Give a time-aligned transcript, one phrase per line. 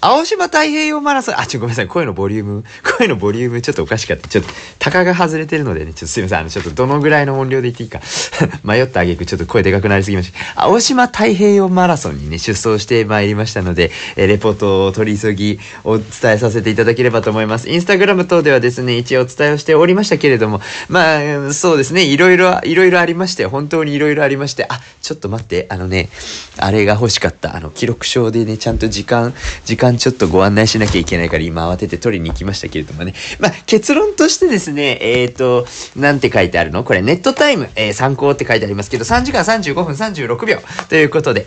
[0.00, 2.64] 青島太平洋マラソン、あ、ちょ、ごめんなさい、声のボリューム、
[2.98, 4.28] 声のボリュームちょっとおかしかった。
[4.28, 4.50] ちょっと、
[4.90, 8.00] 高が外れてるのでね、ちょっとすいません、あの、ちょっとどのぐらいの音量で言っていいか
[8.64, 10.38] 迷ったあげく、ちょっと声でかくなりすぎました。
[10.56, 17.68] 青島太平洋マラソンにね、出走してまいりましたので、えレポートを取り急ぎお伝えさせていただければと思います。
[17.68, 26.08] インスタグラム等ではですね、一応お伝えをしておりましたけれども、まあ、そうですね、いろいろ、いろいろありまして、本当にいろいろありまして、あ、ちょっと待って、あのね、
[26.56, 27.56] あれが欲しかった。
[27.56, 29.34] あの、記録証でね、ちゃんと時間、
[29.64, 33.14] 時間ちょっとご案内しなきゃいけないから今慌てて取りに行きましたけれどもね。
[33.38, 36.84] まあ、結論としてですね、ねえっ、ー、と、なんて書いてあるの？
[36.84, 40.58] これネットタイム、えー、参考って書いてありますけど、3時間35分36秒。
[40.88, 41.46] ということで、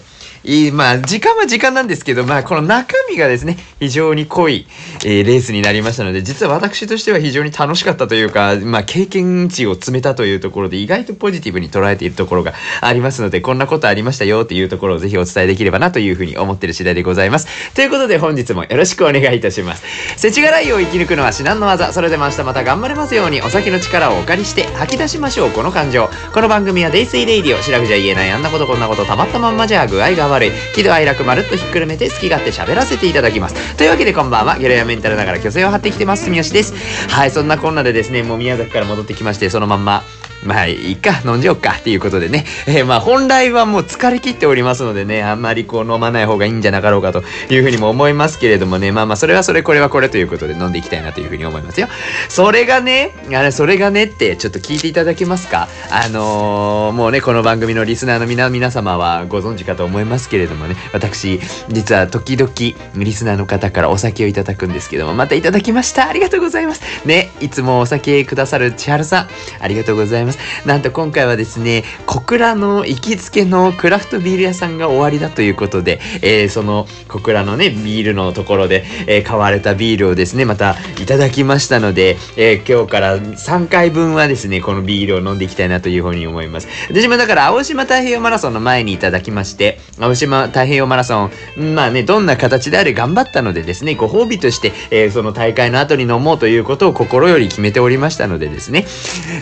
[0.73, 4.65] まあ、時間は時間なんですけど、まあ、この中身がですね、非常に濃い、
[5.05, 17.47] えー、レースになりましたので、実は私としては非常に楽しかったというか、まあ、経験値を詰めたというところで、意外とポジティブに捉えているところがありますので、こんなことありましたよっていうところをぜひお伝えできればなというふうに思ってる次第でございます。
[17.75, 19.83] ということで、本日もよろしくお願いいたします。
[20.17, 21.93] 世知辛いを生き抜くのは至難の業。
[21.93, 26.09] それでも明日また頑張れますように、お酒の力をお借りして吐き出しましょう、この感情。
[26.33, 30.51] この番組はデイスイレイディオ、シラフじゃ言えない、あんなことこんなこと、たまったまんまじゃ具合が悪い。
[30.73, 33.75] 喜怒哀楽まるっとひっくるめて好き勝手喋らせていただきます。
[33.75, 36.73] というわけでこんばんは、ゲロヤワメンタルながら虚勢を張ってきてます、住吉です。
[37.09, 40.03] はい、そんなこんなでですね、もう宮崎から戻ってきまして、そのまんま、
[40.43, 42.45] まあ、いいか、飲んじゃおっか、っていうことでね。
[42.67, 51.87] えー、まあ、本来はもう疲れ切っておりますのでね、あんまりこう飲まない方がいいんじゃなかろうかというふうにも思いますけれどもね、まあまあ、それはそれ、これはこれということで飲んでいきたいなというふうに思いますよ。
[52.29, 55.67] それがね、あれ、それがねって、ちょっと聞いていただけますか？
[55.91, 62.51] あのー、もうね、この番組のリスナーの皆皆様はご存知かと思いますけれどもね、私、実は時々、
[62.95, 66.09] リスナーの方からお酒をいただくんですけども、またいただきました。
[66.09, 66.81] ありがとうございます。
[67.05, 70.30] ね、いつもお酒くださる千春さん、ありがとうございます。
[70.65, 86.67] なんと今今回はですね、小倉の行きつけのクラフトビール屋さんが終わりだということで、えー、その小倉のね、ビールのところで、えー、買われたビールをですね、またいただきましたので、えー、今日から3回分はですね、このビールを飲んでいきたいなというふうに思います。
[86.89, 98.85] 私もだから、青島太平洋マラソンの前にいただきまして、青島太平洋マラソン、まあね、どんな形であれ頑張ったのでですね、ご褒美として、えー、その大会の後に飲もうということを心より決めておりましたのでですね、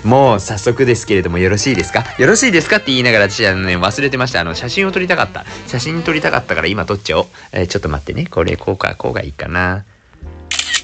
[0.06, 2.04] もう早速ですけれどもよろしいですか？
[2.18, 4.42] よろしいですかって言いながら私はね、忘れてました。
[4.42, 5.46] あの、写真を撮りたかった。
[5.68, 7.26] 写真撮りたかったから今撮っちゃおう。
[7.52, 8.26] えー、ちょっと待ってね。
[8.26, 9.86] これ、こうか、こうがいいかな。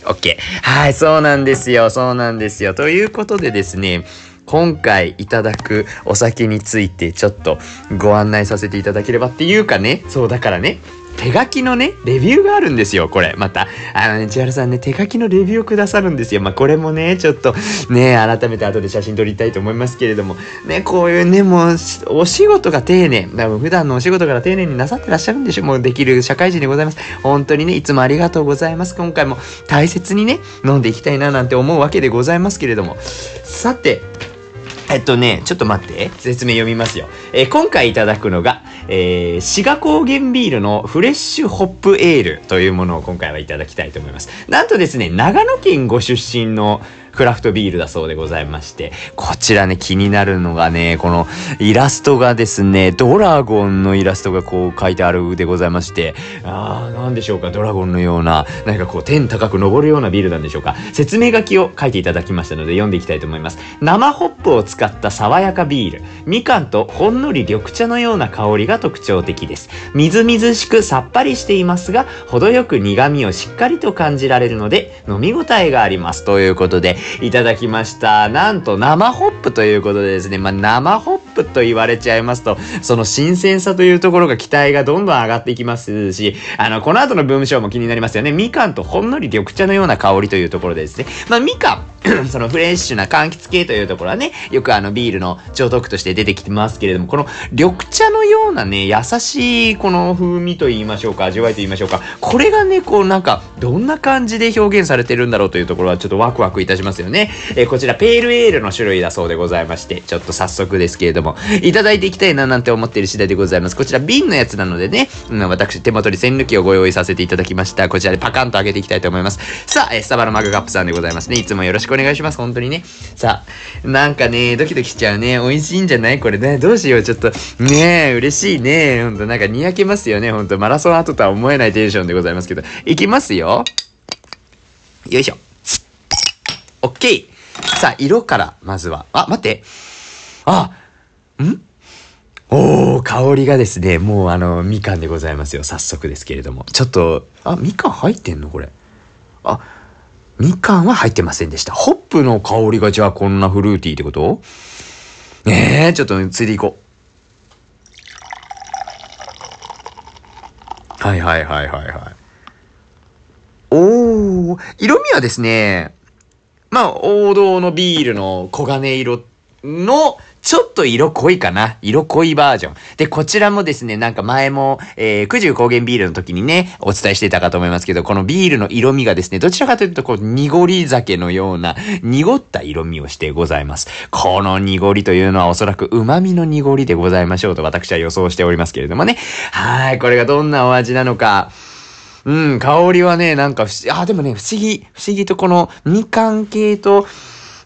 [0.03, 0.37] OK。
[0.61, 1.89] はい、そうなんですよ。
[1.89, 2.73] そうなんですよ。
[2.73, 4.05] ということでですね、
[4.45, 7.57] 今回いただくお酒についてちょっと
[7.97, 10.77] ご案内させていただければっていうかね、そうだからね、
[11.17, 13.33] 手書きのね、レビューがあるんですよ、これ。
[13.37, 13.67] また。
[13.93, 16.41] あのね、千原さんね、手書きのレビューをくださるんですよ。
[16.41, 17.55] まあ、これもね、ちょっと、
[17.89, 21.75] ね、改めて後で写真撮りたいと思いますけれども、ね、こういうね、もう、
[22.07, 23.27] お仕事が丁寧。
[23.35, 26.97] 多分普段のお仕事から丁寧になさってらっしゃるんでしょもうできる社会人でございます。
[27.23, 28.95] 本当にね、いつもありがとうございます。
[28.95, 29.37] 今回も
[29.67, 32.97] 大切にね、飲んでいきたいななんて思うわけでございますけれども。
[33.43, 34.01] さて、
[34.89, 37.07] えっとね、ちょっと待って、説明読みますよ。
[37.33, 44.29] えー、今回いただくのが、えー、志賀高原ビールのフレッシュホップエールというものを今回はいただきたいと思います。
[44.47, 46.81] なんとですね、長野県ご出身の
[47.15, 51.27] クラフトビールだそうでございまして、こちらね、気になるのがね、この
[51.59, 60.75] イラストがですね、ドラゴンのイラストがこう書いてあるでございまして、あー、なんでしょうか、ドラゴンのような、何かこう天高く登るようなビールなんでしょうか。
[60.93, 63.57] 説明書きを書いていただきましたので読んでいきたいと思います。
[63.81, 66.03] 生ホップを使った爽やかビール。
[66.25, 69.69] みかんとほんのり緑茶のような香りが特徴的です。
[69.93, 76.25] みずみずしくさっぱりしていますが、程よく苦味をしっかりと感じられるので、飲み応えがあります。
[76.25, 78.29] ということで、いただきました。
[78.29, 88.31] なんと生ホップということでですね、まあ、生ホップと言われちゃいますと、その新鮮さというところが期待がどんどん上がっていきますし、あの、この後の文章も気になりますよね。
[88.31, 91.94] みかんとほんのり緑茶のような香りというところでですね、まあ、みかん、
[92.29, 107.31] そのフレッシュな柑橘系というところはね、よくあのビールの超特として出てきてますけれども、この緑茶のようなね、優しいこの風味と言いましょうか、味わいと言いましょうか、これがね、こうなんか、どんな感じで表現されてるんだろうというところはちょっとワクワクいたしますよね。
[107.55, 113.75] えー、こちらペールエールの種類だそうでございまして、ちょっと早速ですけれども、いただいていきたいななんて思っている次第でございます。
[113.75, 117.89] こちら瓶のやつなのでね、うん、私手元に栓抜きをご用意させていただきました。
[117.89, 119.39] こちらでパカンと開けていきたいと思います。
[119.65, 121.37] さあ、えー、スタバのマグカップさんでございますね。
[121.37, 122.37] いつもよろしくお願いします。
[122.37, 122.83] 本当にね。
[123.15, 123.43] さ
[123.83, 125.39] あ、なんかね、ドキドキしちゃうね。
[125.39, 126.19] 美味しいんじゃない？
[126.19, 126.57] これね。
[126.59, 127.03] どうしよう。
[127.03, 129.03] ちょっと、ねえ、嬉しいね。
[129.03, 130.31] ほんと、なんかにやけますよね。
[130.31, 132.63] ほんと、マラソン後とは思えないテンションでございますけど。
[132.85, 133.63] いきますよ。
[135.09, 135.37] よいしょ。
[136.81, 137.25] オッケー。
[137.79, 139.05] さあ、色から、まずは。
[139.13, 139.63] あ、待って。
[140.45, 140.71] あ、
[141.41, 141.61] ん？
[142.49, 145.63] おー、香りがですね、もうあの、みかんでございますよ。
[145.63, 146.63] 早速ですけれども。
[146.71, 148.49] ちょっと、あ、みかん入ってんの？
[148.49, 148.69] これ。
[149.43, 149.59] あ、
[150.39, 151.73] みかんは入ってませんでした。
[151.73, 154.41] ホップの香りがじゃあこんなフルーティーってこと？
[155.47, 156.77] ええ、ちょっとついていこ
[161.01, 161.07] う。
[161.07, 162.15] はいはいはいはいはい。
[163.69, 165.93] おー、色味はですね、
[166.71, 169.23] まあ、王道のビールの黄金色
[169.63, 171.77] のちょっと色濃いかな。
[171.81, 172.75] 色濃いバージョン。
[172.97, 183.87] で、こちらもですね、なんか前も、えー、九十高原ビールの時にね、お伝えしてたかと思いますけど、このビールの色味がですね、どちらかというと、こう、濁り酒のような、濁った色味をしてございます。
[184.11, 189.17] この濁りというのはおそらく旨味の濁りでございましょうと私は予想しておりますけれどもね。
[189.51, 191.49] はい、これがどんなお味なのか。
[192.25, 197.07] うん、香りはね、なんか不思議、あ、でもね、不思議、不思議とこのみかん系と、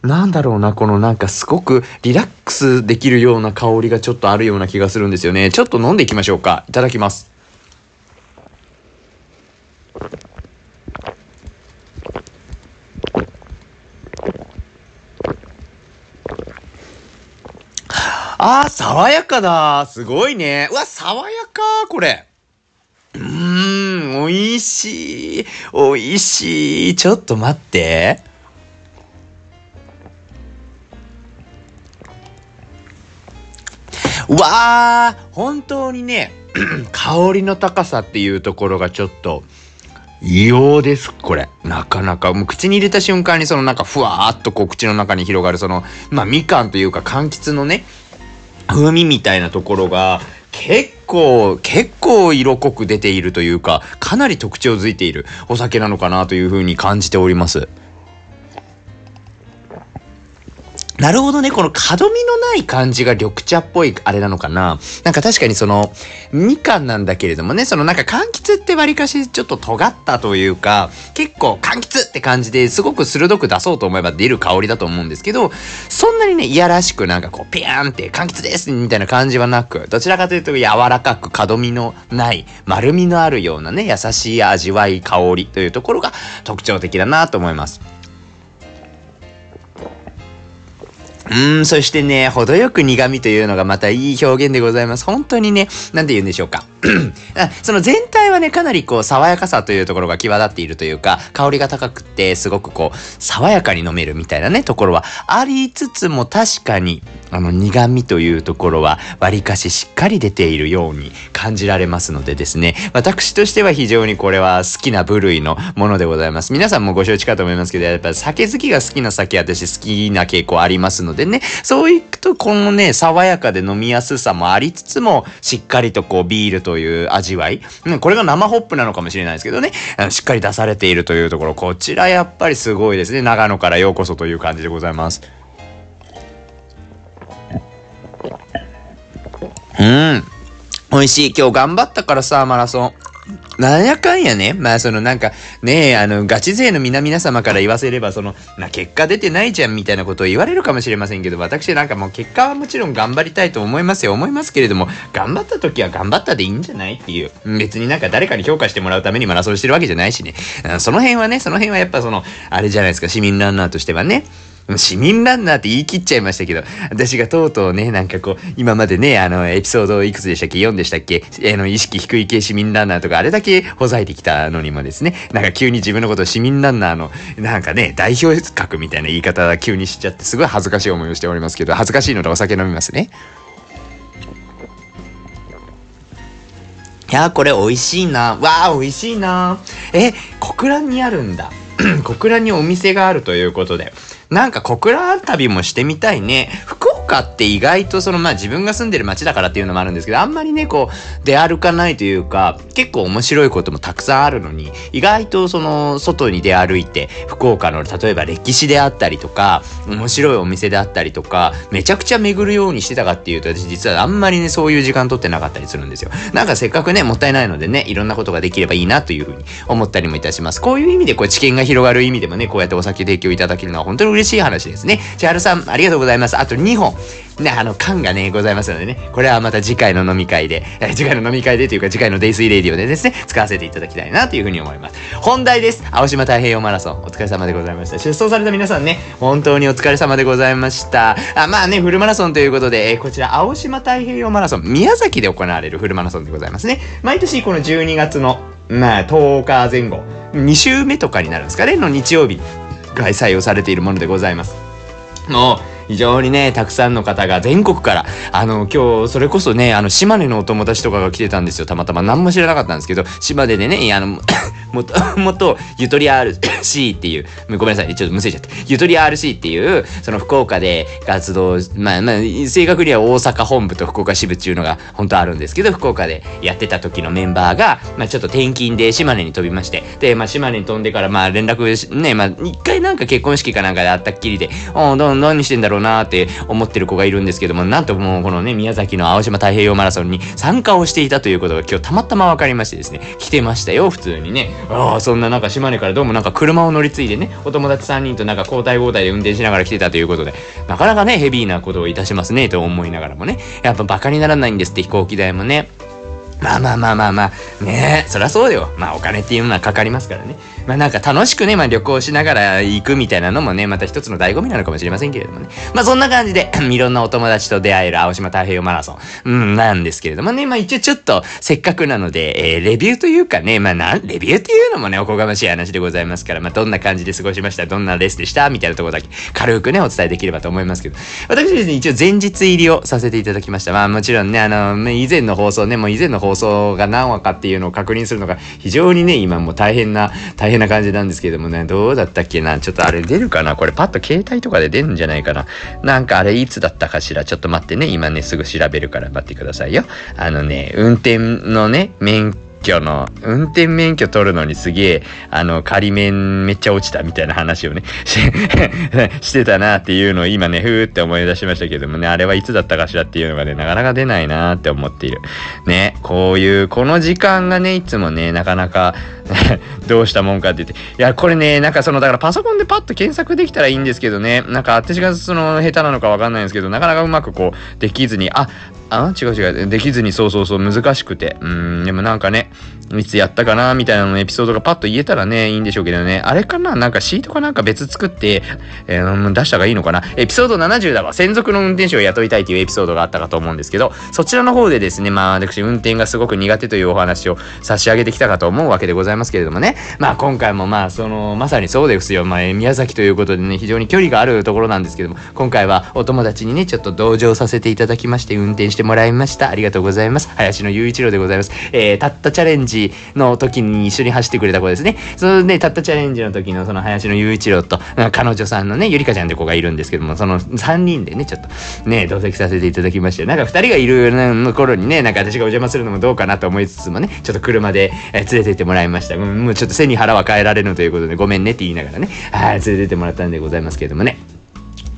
[0.01, 5.51] なんだろうな、このなんかすごくリラックスできるような香りがちょっとあるような気がするんですよね。
[5.51, 6.63] ちょっと飲んでいきましょうか。
[6.69, 7.29] いただきます。
[18.41, 20.69] あー、爽やかだすごいね。
[20.71, 22.25] うわ、爽やかこれ。
[23.15, 25.45] うーん、美味しい。
[25.73, 25.79] 美
[26.15, 26.95] 味しい。
[26.95, 28.21] ちょっと待って。
[34.27, 36.31] わー本当にね、
[36.91, 39.43] 香りの高さっていうところがちょっと、
[40.21, 41.47] 異様です、これ。
[41.63, 42.33] なかなか。
[42.33, 47.85] もう口に入れた瞬間にそのなんかふわーっとこう口の中に広がるその、まあみかんというか柑橘のね、
[48.67, 50.19] 風味みたいなところが
[50.51, 57.69] 結構、結構色濃く出ているというか、かなり特徴づいているお酒なのかなというふうに感じております。
[60.99, 61.49] なるほどね。
[61.49, 64.79] この角みのない感じが緑茶っぽいあれなのかな。
[65.05, 65.93] なんか確かにその、
[66.33, 75.51] みかんなんだけれどもね、そのなんか柑橘ってわりかしちょっと尖ったというか、結構柑橘って感じですごく鋭く出そうと思えば出る香りだと思うんですけど、
[75.87, 86.11] そんなにね、いやらしくなんかこう、ピヤーンって柑橘ですみたいな感じはなく、どちらかというと柔らかく角みのない、丸みのあるようなね、優しい味わい、香りというところが
[86.43, 87.98] 特徴的だなと思います。
[91.29, 95.05] うん、そしてね、程よく苦味というのがまたいい表現でございます。
[95.05, 96.63] 本当にね、なんて言うんでしょうか。
[97.61, 116.53] その全体はね、かなりこう、爽やかさというところが際立っているというか、香りが高くて、すごくこう、爽やかに飲めるみたいなね、ところはありつつも確かに、あの、苦味というところは、割かししっかり出ているように感じられますのでですね、私としては非常にこれは好きな部類のものでございます。
[116.53, 127.61] 皆さんもご承知かと思いますけど、やっぱ酒好きが好きな酒、私好きな傾向ありますのでね、そういくと、このね、爽やかで飲みやすさもありつつも、しっかりとこう、ビールという味わい。
[127.85, 129.71] うん、これが生ホップなのかもしれないですけどね、
[130.09, 133.21] しっかり出されているというところ、こちらやっぱりすごいですね。
[133.21, 135.38] 長野からようこそという感じでございます。
[139.77, 140.23] うん。
[140.91, 141.33] 美味しい。
[141.37, 142.93] 今日頑張ったからさ、マラソン。
[143.59, 144.53] なんやかんやね。
[144.53, 145.31] まあ、そのなんか、
[145.61, 154.13] ねえ、あの、ガチ勢の皆々様から言わせれば、その、な、結果出てないじゃんみたいなことを言われるかもしれませんけど、私なんかもう結果はもちろん頑張りたいと思いますよ。
[154.13, 157.31] 思いますけれども、頑張った時は頑張ったでいいんじゃないっていう。
[157.59, 160.33] 別になんか誰かに評価してもらうためにマラソンしてるわけじゃないしね。
[160.79, 164.23] その辺はね、その辺はやっぱその、あれじゃないですか、市民ランナーとしてはね。
[164.77, 171.23] 市民ランナーって言い切っちゃいましたけど、私がとうとうね、なんかこう、今までね、あの、エピソードいくつでしたっけ ?4 でしたっけ？
[171.53, 183.09] あの、意識低い系市民ランナーとか、あれだけほざいてきたのにもですね、なんか急に自分のことを市民ランナーの、なんかね、代表格みたいな言い方急にしちゃって、すごい恥ずかしい思いをしておりますけど、恥ずかしいのでお酒飲みますね。
[187.11, 188.35] いや、これ美味しいな。
[188.35, 189.57] わー、美味しいな。
[189.93, 191.49] え、小倉にあるんだ。
[192.03, 193.93] 小倉にお店があるということで。
[194.29, 196.49] なんか小倉旅もしてみたいね。
[196.67, 216.11] 福岡って意外とそのまあ自分が住んでる街だからっていうのもあるんですけど、あんまりね、こう出歩かないというか、結構面白いこともたくさんあるのに、意外とその外に出歩いて、福岡の例えば歴史であったりとか、面白いお店であったりとか、めちゃくちゃ巡るようにしてたかっていうと、私実はあんまりね、そういう時間取ってなかったりするんですよ。
[216.33, 220.61] なんかせっかくね、もったいないのでね、いろんなことができればいいなというふうに思ったりもいたします。
[220.61, 224.99] こういう意味でこう知見が広がる意味でもね、こうやってお酒提供いただけるのは本当に嬉しい話ですね。
[225.17, 226.37] 千春さん、ありがとうございます。
[226.37, 226.95] あと2本。
[227.39, 234.95] ね、あの、缶がね、ございますのでね、これはまた次回の飲み会で、え 次回の飲み会でというか次回のデイスイレディオでですね、使わせていただきたいなというふうに思います。
[235.21, 235.81] 本題です。
[235.89, 237.97] 青島太平洋マラソン、お疲れ様でございました。
[237.97, 241.15] 出走された皆さんね、本当にお疲れ様でございました。
[241.35, 246.81] あまあね、フルマラソンということで、えこちら、青島太平洋マラソン、宮崎で行われるフルマラソンでございますね。
[247.03, 252.39] 毎年この12月の、まあ、10日前後、2週目とかになるんですかね、の日曜日、
[252.99, 254.55] 開催をされているものでございます。
[255.29, 261.65] もう、非常にね、たくさんの方が全国から、あの、今日、それこそね、あの、島根のお友達とかが来てたんですよ。
[261.65, 264.19] たまたま何も知らなかったんですけど、島根でね、あの、
[264.71, 267.25] もともとゆとり RC っていう
[267.57, 268.49] ごめんなさいちょっとむせちゃって。
[268.67, 272.15] ゆとり RC っていうその福岡で活動まあまあ
[272.47, 294.49] 正確には大阪本部と福岡支部っていうのが本当あるんですけど福岡でやってた時のメンバーが、まあ、ちょっと転勤で島根に飛びましてで、まあ、島根に飛んでからまあ連絡ねまあ一回なんか結婚式かなんかで会ったっきりでお何してんだろうなって思ってる子がいるんですけどもなんともうこのね宮崎の青島太平洋マラソンに参加をしていたということが今日たまたま分かりましてですね来てましたよ普通にね。
[294.69, 300.33] ああそんななんか島根からどうもなんか車を乗り継いでねお友達3人となんか交代交代で運転しながら来てたということで
[300.67, 303.39] なかなかねヘビーなことをいたしますねと思いながらもね。
[303.63, 305.69] やっぱバカにならないんですって飛行機代もね。
[306.41, 307.63] まあまあまあまあまあ。
[307.63, 308.69] ねえそりゃそうよ。
[308.77, 310.35] まあお金っていうのはかかりますからね。
[310.69, 315.47] まあなんか楽しくね、まあ旅行しながら行くみたいなのもね、また一つの醍醐味なのかもしれませんけれどもね。
[315.73, 330.97] まあそんな感じで、 いろんなお友達と出会える青島太平洋マラソン、うん、なんですけれどもね、まあ一応ちょっとせっかくなので、えー、レビューというかね、まあなん、レビューっていうのもね、おこがましい話でございますから、まあどんな感じで過ごしましたどんなレースでしたみたいなとこだけ軽くね、お伝えできればと思いますけど、
[331.29, 333.73] 私ですね、一応前日入りをさせていただきました。
[333.73, 342.59] まあもちろんね、あの、以前の放送ね、もう以前の放送が何話かっていうのを確認するのが非常にね、今もう大変な、大変な感じなんですけど、もね、どうだったっけな？
[342.59, 343.55] ちょっとあれ出るかな？
[343.55, 345.45] これパッと携帯とかで出るんじゃないかな？
[345.83, 347.25] なんかあれいつだったかしら？
[347.25, 347.87] ちょっと待ってね。
[347.87, 349.83] 今ね、すぐ調べるから待ってくださいよ。
[350.17, 357.83] あのね、運転のね、免許許の、運転免許取るのにすげえ、あの、仮免めっちゃ落ちたみたいな話をね、
[359.21, 365.21] してたなっていうのを今ね、ふーって思い出しましたけどもね、あれはいつだったかしらっていうのがね、なかなか出ないなって思っている。
[365.67, 368.93] ね、こういう、この時間がね、いつもね、なかなか
[369.87, 370.75] どうしたもんかって言って。
[370.97, 378.47] いや、これね、なんかその、だからパソコンでパッと検索できたらいいんですけどね、なんか私がその、下手なのかわかんないんですけど、なかなかうまくこう、できずに、あ、
[378.89, 379.67] あ違う違う。
[379.67, 381.37] できずにそうそうそう難しくて。
[381.41, 382.51] うん、でもなんかね、
[382.97, 386.21] いつやったかなみたいなのエピソードがパッと言えたらね、いいんでしょうけどね。
[386.23, 388.41] あれかななんかシートかなんか別作って、
[388.87, 391.13] えー、出した方がいいのかなエピソード70だわ。
[391.13, 399.75] 専属の運転手を雇いたいというエピソードがあったかと思うんですけど、そちらの方でですね、まあ私運転がすごく苦手というお話を差し上げてきたかと思うわけでございますけれどもね。
[399.99, 402.25] まあ今回もまあその、まさにそうですよ。
[402.25, 409.49] まあ宮崎ということでね、非常に距離があるところなんですけども、今回はお友達にね、ちょっと同乗させていただきまして運転してもらいました。
[409.49, 410.29] ありがとうございます。
[410.35, 411.51] 林野雄一郎でございます。
[411.71, 412.78] えー、たったチャレンジ
[413.15, 414.97] の時に一緒に走ってくれた子ですね。
[415.17, 417.79] そのね、たったチャレンジの時のその林野雄一郎と、
[418.11, 429.17] 彼女さんのね、ゆりかちゃんって子がいるんですけども、その3人でね、ちょっとね、同席させていただきまして、なんか2人がいるの頃にね、なんか私がお邪魔するのもどうかなと思いつつもね、ちょっと車で、えー、連れてってもらいました。
[429.17, 434.17] もうちょっと背に腹は変えられるということで、ごめんねって言いながらね、はい、連れてってもらったんでございますけどもね。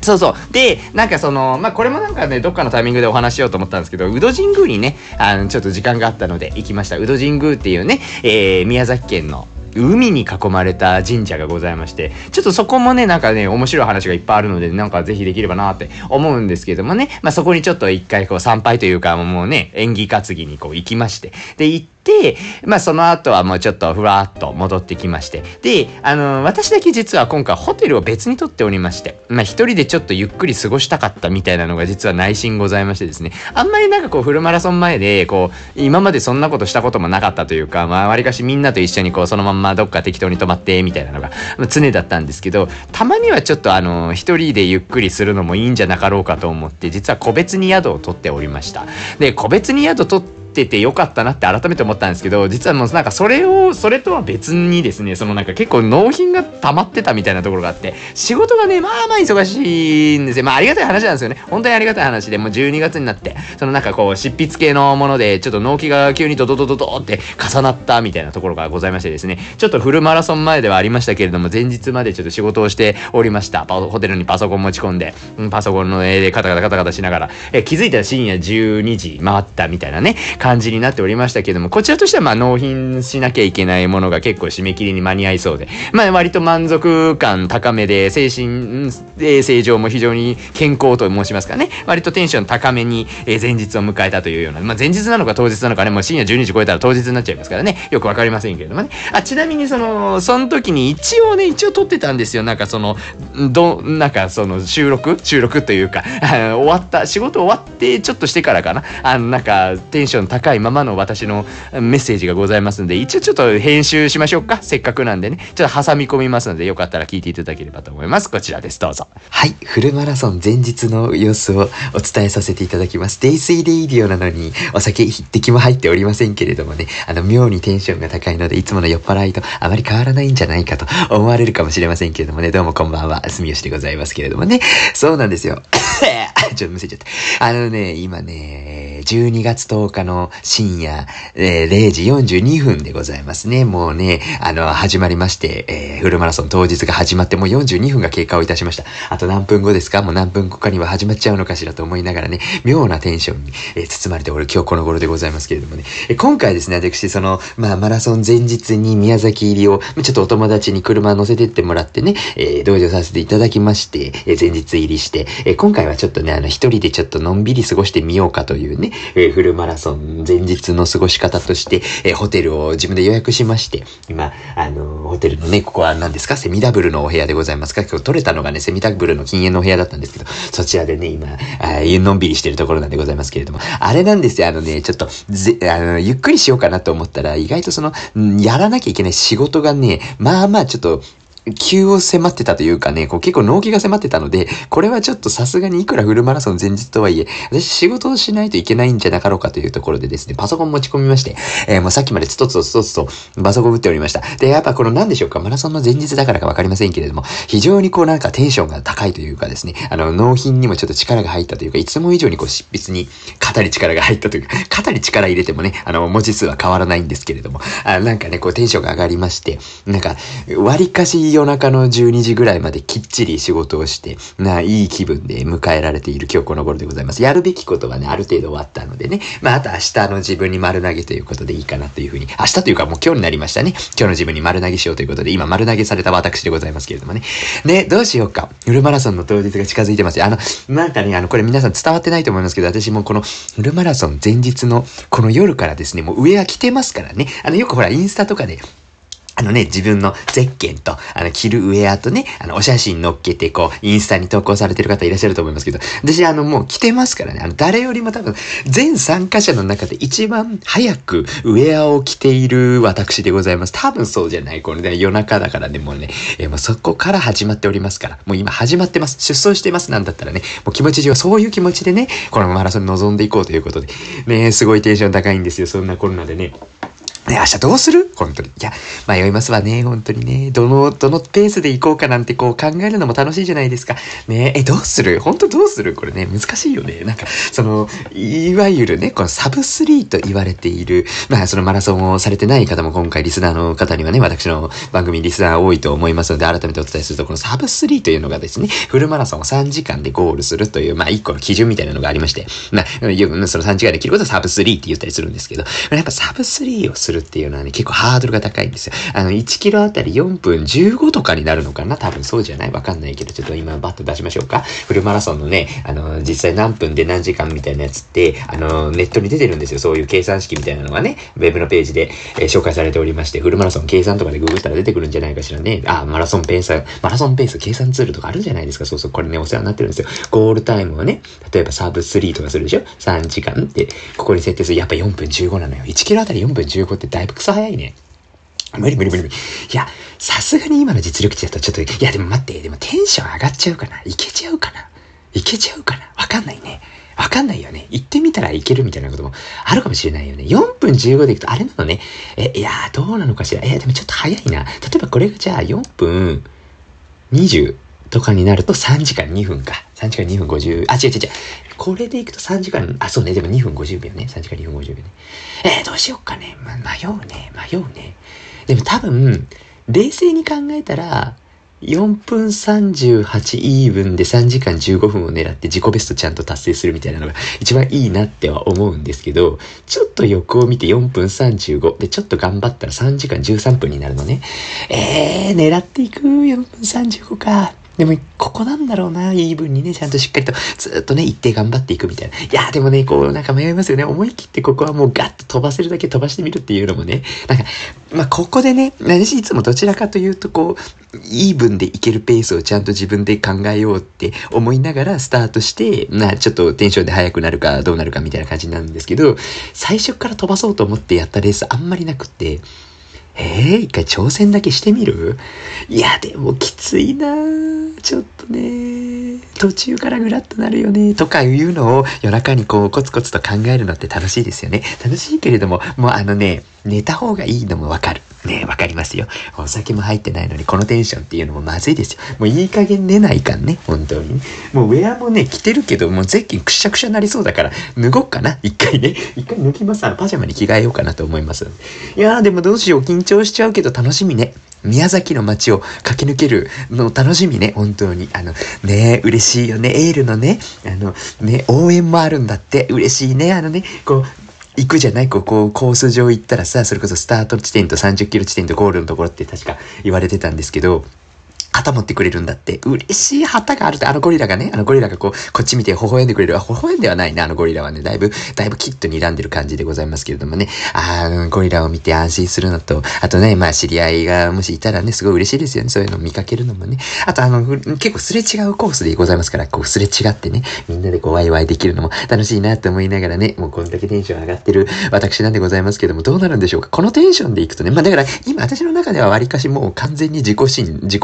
[0.02, 0.54] そうそう。
[0.54, 6.98] で、なんかその、まあ、これもなんかね、どっかのタイミングでお話しようと思ったんですけど、宇戸神宮にね、あの、ちょっと時間があったので行きました。
[6.98, 25.44] 宇戸神宮っていうね、えー、宮崎県の、海に囲まれた神社がございまして、ちょっとそこもね、なんかね、面白い話がいっぱいあるので、なんかぜひできればなって思うんですけどもね、まあ、そこにちょっと一回こう参拝というか、もうね、縁起担ぎにこう行きまして、で、行って、でまあその後はもうちょっとふわっと戻ってきまして。
[25.62, 41.32] で、あの、私だけ実は今回ホテルを別に取っておりまして、まあ一人でちょっとゆっくり過ごしたかったみたいなのが実は内心ございましてですね、あんまりなんかこうフルマラソン前で、こう、今までそんなことしたこともなかったというか、まあわりかしみんなと一緒にこうそのまんまどっか適当に泊まってみたいなのが
[41.68, 48.86] 常だったんですけど、たまにはちょっとあの、一人でゆっくりするのもいいんじゃなかろうかと思って、実は個別に宿を取っておりました。
[49.20, 60.46] で、個別に宿取ってっててよかったなって改めて思ったんですけど、実はもうなんかそれを、それとは別にですね、そのなんか結構納品が溜まってたみたいなところがあって、仕事がね、まあまあ忙しいんですよ。
[60.46, 61.38] まあありがたい話なんですよね。
[61.50, 73.66] 本当にありがたい話で、もう12月になって、そのなんかこう、執筆系のもので、ちょっと納期が急にドドドドドって重なったみたいなところがございましてですね、ちょっとフルマラソン前ではありましたけれども、前日までちょっと仕事をしておりました。
[73.66, 75.14] ホテルにパソコン持ち込んで、
[75.50, 98.90] パソコンの絵でカタカタカタカタしながら、え気づいたら深夜12時回ったみたいなね、感じになっておりましたけども、こちらとしてはまあ納品しなきゃいけないものが結構締め切りに間に合いそうで、まあ割と満足感高めで、精神衛生上も非常に健康と申しますかね、割とテンション高めに、えー、前日を迎えたというような、まあ、前日なのか当日なのかね、もう深夜12時超えたら当日になっちゃいますからね、よくわかりませんけれどもね。
[99.14, 102.42] あ、ちなみにその、その時に一応ね、一応撮ってたんですよ。
[102.42, 102.98] なんかその、
[103.52, 105.20] ど、なんかその収録？
[105.22, 106.04] 収録というか、
[106.56, 108.84] 終わった、仕事終わってちょっとしてからかな。
[109.04, 114.64] あの、なんかテンション高いままの私のメッセージがございますんで、一応ちょっと編集しましょうか。
[114.64, 115.38] せっかくなんでね。
[115.56, 118.32] ちょっと挟み込みますので、よかったら聞いていただければと思います。
[118.32, 118.80] こちらです。
[118.80, 119.10] どうぞ。
[119.30, 119.54] はい。
[119.66, 123.20] フルマラソン前日の様子をお伝えさせていただきます。
[123.20, 134.62] デイスイレイディオなのに、お酒一滴も入っておりませんけれどもね、あの、妙にテンションが高いので、いつもの酔っ払いとあまり変わらないんじゃないかと思われるかもしれませんけれどもね、どうもこんばんは、住吉でございますけれどもね。
[134.94, 135.62] そうなんですよ。
[136.56, 137.46] ちょっとむせちゃった。
[137.46, 142.04] あのね、今ね、12月10日の深夜、えー、0時
[142.38, 143.66] 42分でございますね。
[143.66, 148.84] もうね、あの、始まりまして、えー、フルマラソン当日が始まってもう42分が経過をいたしました。
[149.10, 150.02] あと何分後ですか？
[150.02, 155.84] もう何分後かには始まっちゃうのかしらと思いながらね、妙なテンションに、えー、包まれておる今日この頃でございますけれどもね。
[156.10, 176.38] えー、今回ですね、私、その、まあ、マラソン前日に宮崎入りを、ちょっとお友達に車乗せてってもらってね、えー、同乗させていただきまして、えー、前日入りして、えー、今回はちょっとね、あの、一人でちょっとのんびり過ごしてみようかというね、えー、フルマラソン前日の過ごし方として、えー、ホテルを自分で予約しまして、今、あのー、ホテルのね、ここは何ですか？
[176.38, 177.84] セミダブルのお部屋でございますか？
[177.84, 181.38] 今日取れたのがね、セミダブルの禁煙のお部屋だったんですけど、そちらでね、今、あ
[181.82, 187.92] のんびりしてるところなんでございますけれども、あれなんですよ、あのね、ちょっと、ぜ、あの、ゆっくりしようかなと思ったら、意外とその、
[188.40, 191.02] やらなきゃいけない仕事がね、まあまあちょっと、
[191.56, 201.36] 急を迫ってたというかね、こう結構納期が迫ってたので、これはちょっとさすがにいくらフルマラソン前日とはいえ、私仕事をしないといけないんじゃなかろうかというところでですね、パソコン持ち込みまして、
[201.68, 203.08] えー、もうさっきまでつとつとつとつと
[203.42, 204.22] パソコン打っておりました。
[204.38, 213.08] で、やっぱこの何でしょうか、マラソンの前日だからかわかりませんけれども、非常にこうなんかテンションが高いというかですね、あの、納品にもちょっと力が入ったというか、いつも以上にこう執筆に
[213.40, 220.16] 肩に力が入ったというか、肩に力入れてもね、あの、文字数は変わらないんですけれども、あなんかね、こうテンションが上がりまして、なんか、
[220.58, 227.24] 割かし夜中の12時ぐらいまできっちり仕事をして、な、いい気分で迎えられている今日この頃でございます。
[227.24, 233.72] やるべきことはね、ある程度終わったのでね、まあ、あと明日の自分に丸投げということでいいかなというふうに、明日というかもう今日になりましたね。
[233.72, 237.22] 今日の自分に丸投げしようということで、今丸投げされた私でございますけれどもね。
[237.66, 238.50] ね、どうしようか。
[238.66, 240.26] フルマラソンの当日が近づいてますよ。
[240.26, 240.38] あの、
[240.70, 247.28] なんかね、あの、これ皆さん伝わってないと思いますけど、私もこのフルマラソン前日のこの夜からですね、もう上は着てますからね。
[247.44, 248.60] あの、よくほら、インスタとかで、
[249.42, 258.36] あのね、自分のゼッケンと、あの、着るウェアとね、あの、お写真載っけて、こう、インスタに投稿されてる方いらっしゃると思いますけど、私、あの、もう着てますからね、あの、誰よりも多分、
[258.68, 263.74] 全参加者の中で一番早くウェアを着ている私でございます。
[263.74, 269.18] 多分そうじゃない、これね、夜中だからね、もうね、えー、もうそこから始まっておりますから、もう今始まってます。
[269.20, 269.90] 出走してます。
[269.90, 273.88] なんだったらね、もう気持ち上そういう気持ちでね、このマラソンに臨んでいこうということで、
[274.28, 276.54] ね、すごいテンション高いんですよ、そんなコロナでね。
[277.32, 278.12] ね、明日どうする？
[278.16, 278.50] 本当に。
[278.50, 278.72] いや、
[279.08, 280.52] 迷いますわね、本当にね。
[280.52, 283.96] どの、どのペースで行こうかなんてこう考えるのも楽しいじゃないですか。
[284.28, 285.20] ねえ、どうする？
[285.22, 285.96] 本当どうする？
[285.96, 287.02] これね、難しいよね。
[287.06, 303.06] なんか、その、いわゆるね、このサブスリーと言われている、まあ、そのマラソンをされてない方も今回リスナーの方にはね、私の番組リスナー多いと思いますので、改めてお伝えすると、このサブスリーというのがですね、フルマラソンを3時間でゴールするという、まあ、一個の基準みたいなのがありまして、まあ、そ
[303.58, 308.94] の3時間できることはサブスリーって言ったりするんですけど、やっぱサブスリーをするっていうのはね、結構ハードルが高いんですよ。
[309.14, 311.98] あの、1キロあたり4分15とかになるのかな？
[311.98, 312.72] 多分そうじゃない？
[312.72, 314.60] わかんないけど、ちょっと今バッと出しましょうか。
[314.60, 319.80] フルマラソンのね、あの、実際何分で何時間みたいなやつって、あの、ネットに出てるんですよ。
[319.80, 325.82] そういう計算式みたいなのがね、ウェブのページで、えー、紹介されておりまして、フルマラソン計算とかでググったら出てくるんじゃないかしらね。
[325.86, 328.86] あ、マラソンペース、マラソンペース計算ツールとかあるじゃないですか。
[328.86, 330.08] そうそう、これね、お世話になってるんですよ。
[330.32, 334.78] ゴールタイムをね、例えばサーブ3とかするでしょ ?3 時間って、ここに設定する。
[334.78, 335.84] やっぱ4分15なのよ。
[335.84, 337.94] 1キロあたり4分15ってだいぶクソ早いね。
[338.78, 339.36] 無理無理無理無理。
[339.36, 344.90] いや、さすがに今の実力値だとちょっと、いやでも待って、でもテンション上がっちゃうかないけちゃうかな
[345.34, 346.82] いけちゃうかなわかんないね。
[347.18, 347.88] わかんないよね。
[347.92, 349.32] 行ってみたらいけるみたいなことも
[349.66, 350.46] あるかもしれないよね。
[350.46, 352.00] 4分15で行くと、あれなのね。
[352.38, 353.62] え、いやどうなのかしら。
[353.64, 354.64] え、でもちょっと早いな。
[354.64, 356.44] 例えばこれがじゃあ4分
[357.34, 357.76] 20
[358.10, 359.74] とかになると3時間2分か。
[359.96, 361.30] 3時間2分50、あ、違う違う違う。
[361.82, 364.28] これで行くと3時間、あ、そうね、でも2分50秒ね。
[364.30, 365.12] 3時間2分50秒ね。
[365.66, 366.56] えー、どうしよっかね。
[366.64, 368.16] ま、迷うね、迷うね。
[368.68, 369.48] でも多分、
[369.88, 371.36] 冷静に考えたら、
[371.82, 373.24] 4分38
[373.58, 384.40] イーブンで3時間15分を狙って自己ベストちゃんと達成するみたいなのが一番いいなっては思うんですけど、ちょっと横を見て4分35でちょっと頑張ったら3時間13分になるのね。
[384.88, 387.81] えー、狙っていく4分35か。
[388.02, 392.36] でも、ここなんだろうな、イーブンにね、ちゃんとしっかりと、ずっとね、一定頑張っていくみたいな。
[392.36, 394.04] いや、でもね、こう、なんか迷いますよね。
[394.04, 397.64] 思い切ってここはもうガッと飛ばせるだけ飛ばしてみるっていうのもね、なんか、
[398.12, 400.78] まあ、ここでね、私いつもどちらかというと、こ
[401.14, 409.36] う、イーブンでいけるペースをちゃんと自分で考えようって思いながらスタートして、まあ、ちょっとテンションで速くなるかどうなるかみたいな感じなんですけど、
[409.74, 412.62] 最初から飛ばそうと思ってやったレースあんまりなくって、
[413.42, 415.38] えー、一回挑戦だけしてみる？
[415.90, 417.36] いや、でもきついな。
[418.02, 424.84] ちょっとね、途中からぐらっとなるよね、とかいうのを夜中にこうコツコツと考えるのって楽しいですよね。
[425.04, 428.22] 楽しいけれども、もうあのね、寝た方がいいのもわかる。
[428.46, 429.28] ねわかりますよ。
[429.58, 432.20] お酒も入ってないのにこのテンションっていうのもまずいですよ。
[432.40, 433.78] もういい加減寝ないかんね。
[433.86, 434.42] 本当に。
[434.74, 438.58] もうウェアもね、着てるけど、もうゼッキンくしゃくしゃなりそうだから、脱ごっかな。
[438.64, 439.16] 一回ね。
[439.36, 440.02] 一回脱ぎます。
[440.02, 441.68] パジャマに着替えようかなと思います。
[442.16, 443.02] いやーでもどうしよう。
[443.02, 444.54] 緊張しちゃうけど楽しみね。
[444.84, 448.30] 宮崎の街を駆け抜けるの楽しみね、本当に。
[448.34, 450.08] あの、ね嬉しいよね。
[450.08, 452.88] エールのね、あの、ね、応援もあるんだって。
[452.90, 453.54] 嬉しいね。
[453.54, 455.30] あのね、こう、行くじゃない？
[455.30, 461.04] ここ、コース上行ったらさ、それこそスタート地点と30キロ地点とゴールのところって確か言われてたんですけど、
[461.72, 462.80] 旗持ってくれるんだって。
[462.86, 466.54] 嬉しい旗があるって、あのゴリラがね、あのゴリラがこう、こっち見て微笑んでくれる。
[466.54, 468.02] 微笑んではないね、あのゴリラはね。
[468.02, 470.68] だいぶ、だいぶキッと睨んでる感じでございますけれどもね。
[470.94, 475.90] ああ、ゴリラを見て安心するのと、あとね、まあ知り合いがもしいたらね、すごい嬉しいですよね。
[475.90, 476.98] そういうのを見かけるのもね。
[477.26, 486.90] あとあの、結構すれ違うコースでございますから、こうすれ違ってね、みんなでこうワイワイできるのも楽しいなって思いながらね、もうこんだけテンション上がってる私なんでございますけども、どうなるんでしょうか。
[486.90, 491.22] このテンションでいくとね、まあだから今私の中では割かしもう完全に自己心、自己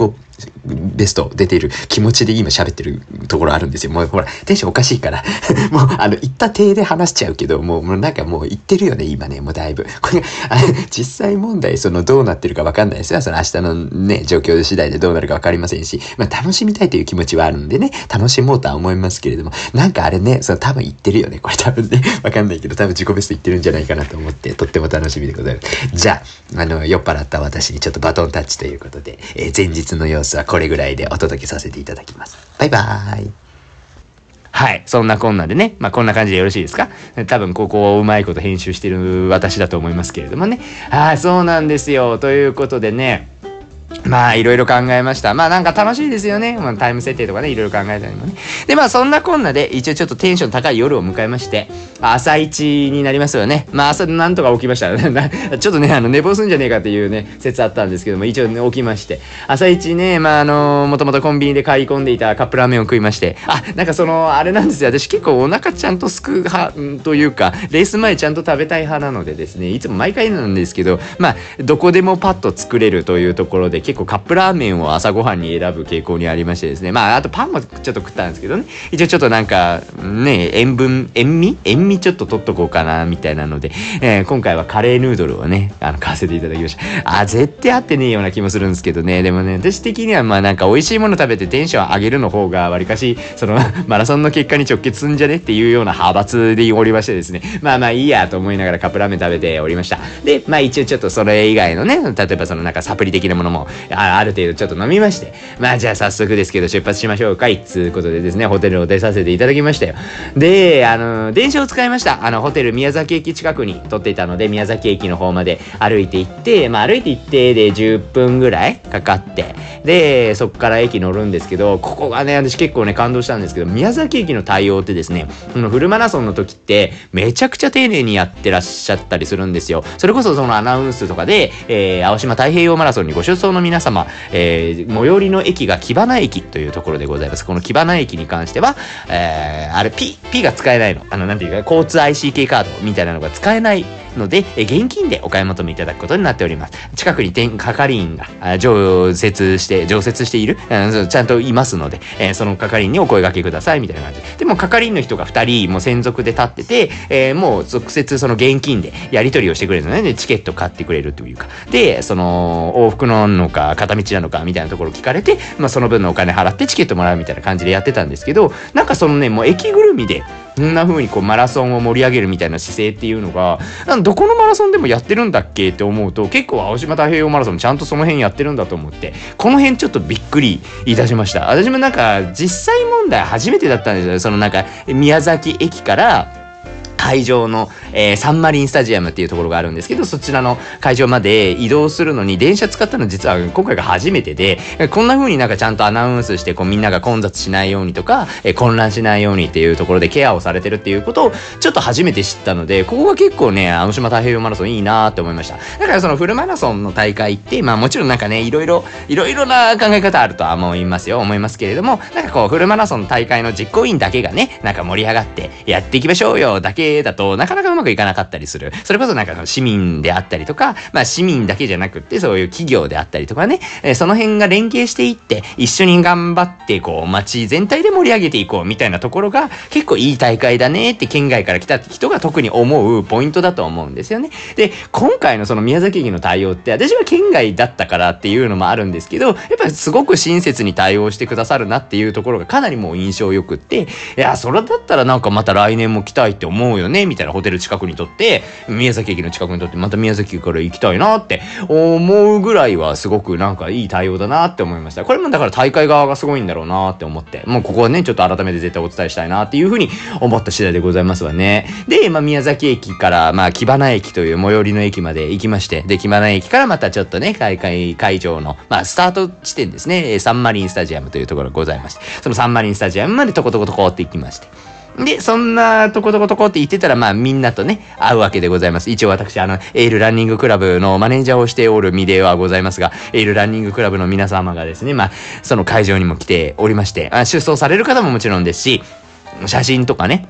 [0.65, 3.91] ベスト出ている気持ちで今喋ってるところあるんですよ。
[3.91, 5.23] もうほら、テンションおかしいから。
[5.71, 9.85] もう、あの、言った体で話しちゃうけど、もう、もうなんかもう言ってるよね、今ね、もうだいぶ。
[10.01, 10.57] これ、あ
[10.89, 13.21] 実際問題、その、どうなってるかわかんないですよ。
[13.21, 21.39] その明日のね、状況次第でどうなるかわかりませんし、まあ、楽しみたいという気持ちはあるんでね、楽しもうとは思いますけれども、なんかあれね、その多分言ってるよね。
[21.39, 25.67] これ多分ね、 わかんないけど、多分自己ベスト言ってるんじゃないかなと思って、とっても楽しみでございます。
[25.95, 26.21] じゃ
[26.55, 32.37] あ、あの、酔っ払った私にちょっとバトンタッチということで、えー、前日の様子はこれぐらいでお届けさせていただきます。
[32.59, 33.31] バイバーイ。
[34.51, 34.81] はい。
[34.87, 35.75] そんなこんなでね。
[35.77, 36.89] まあ、こんな感じでよろしいですか？
[37.27, 40.59] 多分、ここをうまいこと編集してる私だと思いますけれどもね。
[40.89, 42.17] はい、そうなんですよ。
[42.17, 43.36] ということでね。
[44.05, 45.33] まあ、いろいろ考えました。
[45.33, 46.57] まあ、なんか楽しいですよね。
[46.57, 48.33] まあ、タイム設定とかね、いろいろ考えたりもね。
[48.67, 51.67] で、まあ、そんなこんなで、一応ちょっとテンション高い夜を迎えまして、
[51.99, 53.67] 朝一になりますよね。
[53.71, 54.87] まあ、朝なんとか起きました。
[55.57, 59.19] ちょっとね、あの、寝坊すんじゃねえかっていうね、説あったんですけども、一応ね、起きまして。
[59.47, 64.91] 朝一ね、まあ、あの、もともとコンビニで買い込んでいたカップラーメンを食いまして、あ、なんかその、あれなんですよ。
[64.91, 81.57] 私結構お腹ちゃんとすく派というか、レース前ちゃんと食べたい派なのでですね、いつも毎回なんですけど、まあ、どこでもパッと作れるというところで、結構カップラーメンを朝ごはんに選ぶ傾向にありましてですね、まあ、あとパンもちょっと食ったんですけどね、一応ちょっとなんか、ね、塩分、塩味？
[81.63, 83.71] 塩味ちょっと取っとこうかな、みたいなので、
[84.01, 87.19] えー、今回はカレーヌードルをね、あの、買わせていただきました。
[87.19, 99.99] あ、絶対合ってねえような気もするんですけどね、でもね、私的にはまあなんか美味しいもの食べてテンション上げるの方が、わりかし、その、 マラソンの結果に直結すんじゃねっていうような派閥でおりましてですね、まあまあいいやと思いながらカップラーメン食べておりました。
[100.25, 109.95] で、まあ一応ちょっとそれ以外のね、例えばそのなんかサプリ的なものも、あある程度ちょっと飲みまして、まあじゃあ早速ですけど出発しましょうか、いつうことでですね、ホテルを出させていただきましたよ。
[110.35, 112.25] で、あの、電車を使いました。
[112.25, 129.83] あの、ホテル宮崎駅近くに撮っていたので、宮崎駅の方まで歩いて行って、まあ歩いて行ってで10分ぐらいかかって、で、そこから駅乗るんですけど、ここがね、私結構ね、感動したんですけど、宮崎駅の対応ってですね、このフルマラソンの時って、めちゃくちゃ丁寧にやってらっしゃったりするんですよ。
[129.97, 137.45] それこそそのアナウンスとかで、えー、青島太平洋マラソンにご出走のの皆様、えー、最寄りの駅が木花駅というところでございます。
[137.45, 138.75] この木花駅に関しては、
[139.09, 141.05] えー、あれ P、P が使えないの。
[141.09, 143.85] あの、なんていうか、交通 ICK カードみたいなのが使えない
[144.17, 146.73] ので、現金でお買い求めいただくことになっております。
[146.95, 150.57] 近くに係員が常設して、常設している、
[151.09, 154.27] ちゃんといますので、えその係員にお声掛けくださいみたいな感じで。
[154.39, 160.01] でも係員の人が2人も専属で立ってて、え、もう直接その現金でやり取りをしてくれるの。
[160.01, 161.47] で、チケット買ってくれるというか。
[161.71, 170.23] で、その往復なのか片道なのかみたいなところ聞かれて、まあその分のお金払ってチケットもらうみたいな感じでやってたんですけど、なんかそのね、もう駅ぐるみで、
[170.57, 173.59] そんな風にこうマラソンを盛り上げるみたいな姿勢っていうのが、
[174.01, 181.47] どこのマラソンでもやってるんだっけって思うと、結構青島太平洋マラソンちゃんとその辺やってるんだと思って、この辺ちょっとびっくりいたしました。
[181.51, 184.19] 私もなんか実際問題初めてだったんですよ。
[184.19, 186.36] そのなんか宮崎駅から
[186.97, 194.59] 会場の、えー、サンマリンスタジアムっていうところがあるんですけど、そちらの会場まで移動するのに電車使ったの実は今回が初めてで、
[194.91, 205.57] こんな風になんかちゃんとアナウンスして、こうみんなが混雑しないようにとか、えー、混乱しないようにっていうところでケアをされてるっていうことをちょっと初めて知ったので、ここが結構ね、あの島太平洋マラソンいいなって思いました。
[205.57, 218.71] だからそのフルマラソンの大会って、まあもちろんなんかね、いろいろ、いろいろな考え方あるとは思いますよ、思いますけれども、なんかこうフルマラソンの大会の実行委員だけがね、なんか盛り上がってやっていきましょうよだけだとなかなかうまくいかなかったりする。
[218.83, 234.29] それこそなんかの市民であったりとか、まあ市民だけじゃなくってそういう企業であったりとかね、えー、その辺が連携していって一緒に頑張ってこう街全体で盛り上げていこうみたいなところが結構いい大会だねって県外から来た人が特に思うポイントだと思うんですよね。
[234.55, 255.05] で、今回のその宮崎駅の対応って私は県外だったからっていうのもあるんですけど、やっぱりすごく親切に対応してくださるなっていうところがかなりもう印象良くって、いや、それだったらなんかまた来年も来たいって思うよね、みたいなホテル近くにとって、宮崎駅の近くにとって、また宮崎から行きたいなって思うぐらいはすごくなんかいい対応だなって思いました。
[255.05, 259.89] これもだから大会側がすごいんだろうなって思って、もうここはね、ちょっと改めて絶対お伝えしたいなっていうふうに
[260.21, 261.67] 思った次第でございますわね。
[261.87, 274.47] で、まあ、宮崎駅から、まあ、木花駅という最寄りの駅まで行きまして、で、木花駅からまたちょっとね、開会会場の、まあ、スタート地点ですね、サンマリンスタジアムというところがございまして、そのサンマリンスタジアムまでトコトコトコって行きまして、
[274.97, 278.89] で、そんなとことことこって言ってたら、まあみんなとね、会うわけでございます。
[278.89, 285.11] 一応私、あの、エールランニングクラブのマネージャーをしておる身ではございますが、エールランニングクラブの皆様がですね、まあ、
[285.43, 288.83] その会場にも来ておりまして、あ出走される方ももちろんですし、
[289.45, 290.27] 写真とかね、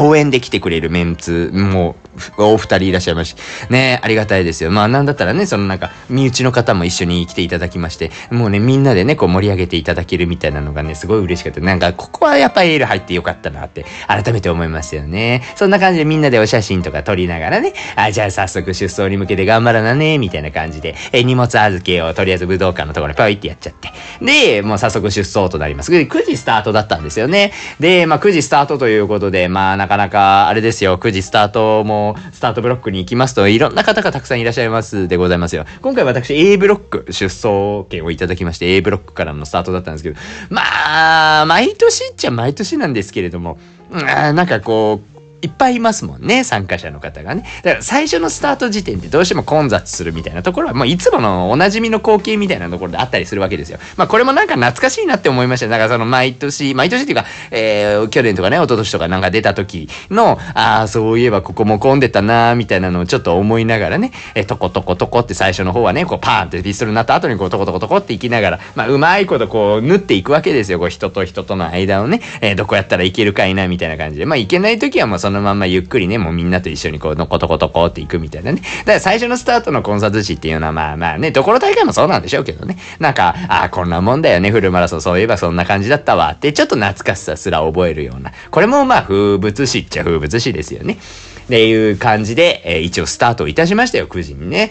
[0.00, 1.96] 応援で来てくれるメンツも
[2.36, 3.36] お二人いらっしゃいますし。
[3.70, 4.70] ねありがたいですよ。
[4.70, 11.60] まあなんだったらね、そのなんか、身内の方も一緒に来ていただきまして、もうね、みんなでね、こう盛り上げていただけるみたいなのがね、すごい嬉しかった。
[11.60, 15.42] なんか、ここはやっぱエール入ってよかったなって、改めて思いますよね。
[15.56, 23.92] そんな感じでみんなでお写真とか撮りながらね、あ、じゃあ早速出走に向けて頑張らなね、みたいな感じで、え、荷物預けをとりあえず武道館のところにパイってやっちゃって。
[24.24, 25.92] で、もう早速出走となります。
[25.92, 27.52] 9時スタートだったんですよね。
[27.78, 35.64] で、まあ9時スタートということで、まあなかなか、あれですよ、9時スタートも、スタートブロックに行きますと、いろんな方がたくさんいらっしゃいますでございますよ。
[35.82, 40.16] 今回私 A ブロック出走権をいただきまして A ブロックからのスタートだったんですけど、
[40.48, 43.58] まあ、毎年っちゃ毎年なんですけれども、
[43.90, 45.09] なんかこう、
[45.42, 47.44] いっぱいいますもんね、参加者の方がね。
[47.62, 53.78] だから最初のスタート時点ってどうしても混雑するみたいなところは、もういつものおなじみの光景みたいなところであったりするわけですよ。
[53.96, 55.68] まあこれもなんか懐かしいなって思いました。
[55.68, 70.78] だからその毎年、毎年っていうか、えー、去年とかね、一昨年とかなんか出た時の、ああ、そういえばここも混んでたなーみたいなのをちょっと思いながらね、えー、トコトコトコって最初の方はね、こうパーンってピストルになった後にこうトコトコトコって行きながら、まあうまいことこう縫っていくわけですよ。
[70.78, 74.26] こう人と人との間をね、えー、どこやったらいけるかいなみたいな感じで。
[74.26, 78.60] まあいけない時はもうそののまんまゆっくりね、もうみんなと一緒にこう、のことことこって行くみたいなね。
[78.60, 82.76] だから最初のスタートのコンサート時っていうのはまあまあね、どこの大会もそうなんでしょうけどね。
[82.98, 85.02] なんか、ああ、こんなもんだよね、フルマラソン。
[85.02, 88.32] そういえばそんな感じだったわって、ちょっと懐かしさすら覚えるような。
[88.50, 90.98] これもまあ風物詩っちゃ風物詩ですよね。
[91.44, 94.70] っていう感じで、えー、一応スタートいたしましたよ、9時にね。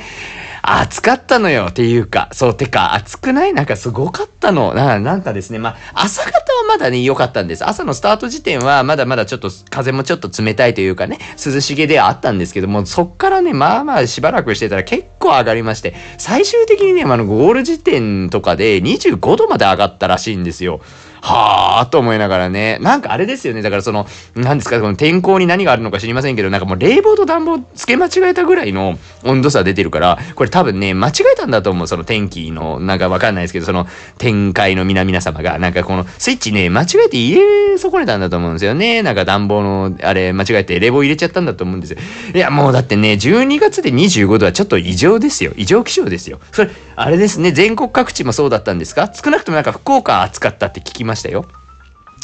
[0.62, 3.54] 暑かったのよっていうか、そう、てか、暑くない？
[3.54, 4.74] なんかすごかったの。
[4.74, 7.68] ななんかですね、まあ、朝方はまだね、良かったんです。
[7.68, 20.82] 朝のスタート時点は、まだまだちょっと、風もちょっと冷たいというかね、涼しげではあったんですけども、そっからね、まあまあしばらくしてたら結構上がりまして、最終的にね、あの、ゴール時点とかで25度まで上がったらしいんですよ。
[21.22, 22.78] はあと思いながらね。
[22.82, 23.62] なんかあれですよね。
[23.62, 31.88] だからその、何ですか、この天候に何があるのか知りませんけど、なんかもう冷房と暖房付け間違えたぐらいの温度差出てるから、これ多分ね、間違えたんだと思う。
[31.88, 39.04] その天気の、なんかわかんないですけど、その天界の皆々様が、なんかこのスイッチね、間違えて入れ損ねたんだと思うんですよね。
[39.04, 42.00] なんか暖房の、あれ、間違えて冷房入れちゃったんだと思うんですよ。
[42.34, 45.52] いや、もうだってね、12月で25度はちょっと異常ですよ。
[45.56, 46.40] 異常気象ですよ。
[46.52, 49.12] それ、あれですね、全国各地もそうだったんですか？
[49.14, 51.46] 少なくともなんか福岡暑かったって聞きまましたよ。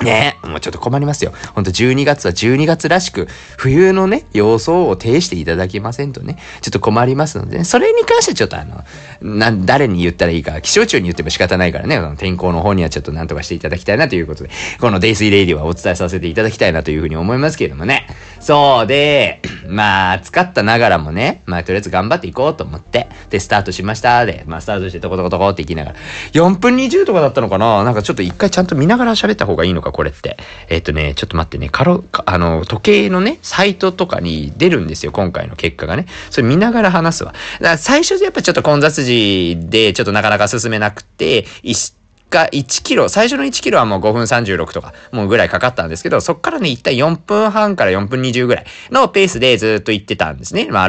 [0.03, 1.31] ねえ、もうちょっと困りますよ。
[1.53, 3.27] ほんと12月は12月らしく、
[3.57, 8.83] 冬のね、様相を呈していただけませんとね、ちょっと困りますのでね、それに関してちょっとあの、
[9.21, 14.49] な、誰に言ったらいいか、気象庁に言っても仕方ないからね、天候の方にはちょっと何とかしていただきたいなということで、
[14.81, 18.07] このデイスイレイディはお伝えさせていただきたいなというふうに思いますけれどもね。
[18.41, 24.25] そうで、 まあ、暑かったながらもね、まあ、とりあえず頑張っていこうと思って、で、スタートしました。
[24.25, 25.95] で、まあ、スタートしてトコトコトコって行きながら、
[26.33, 27.83] 4分20とかだったのかな？
[27.83, 30.37] なんかちょっと一回ちゃんと見ながら喋った方がいいのか、これって。
[30.69, 36.05] えっ、とね、ちょっと待ってね、カロ、あの、時計のね、サイトとかに出るんですよ、今回の結果がね。
[36.29, 37.33] それ見ながら話すわ。
[37.33, 41.45] だから最初でやっぱちょっと混雑時で、ちょっとなかなか進めなくて、
[42.35, 50.67] 果1キロ、最初の1キロはもう5分36とか、もうぐらいかかったんですけど、そっからね、一体4分半から4分20ぐらいのペースでずっと行ってたんですね。
[50.69, 50.83] まあ、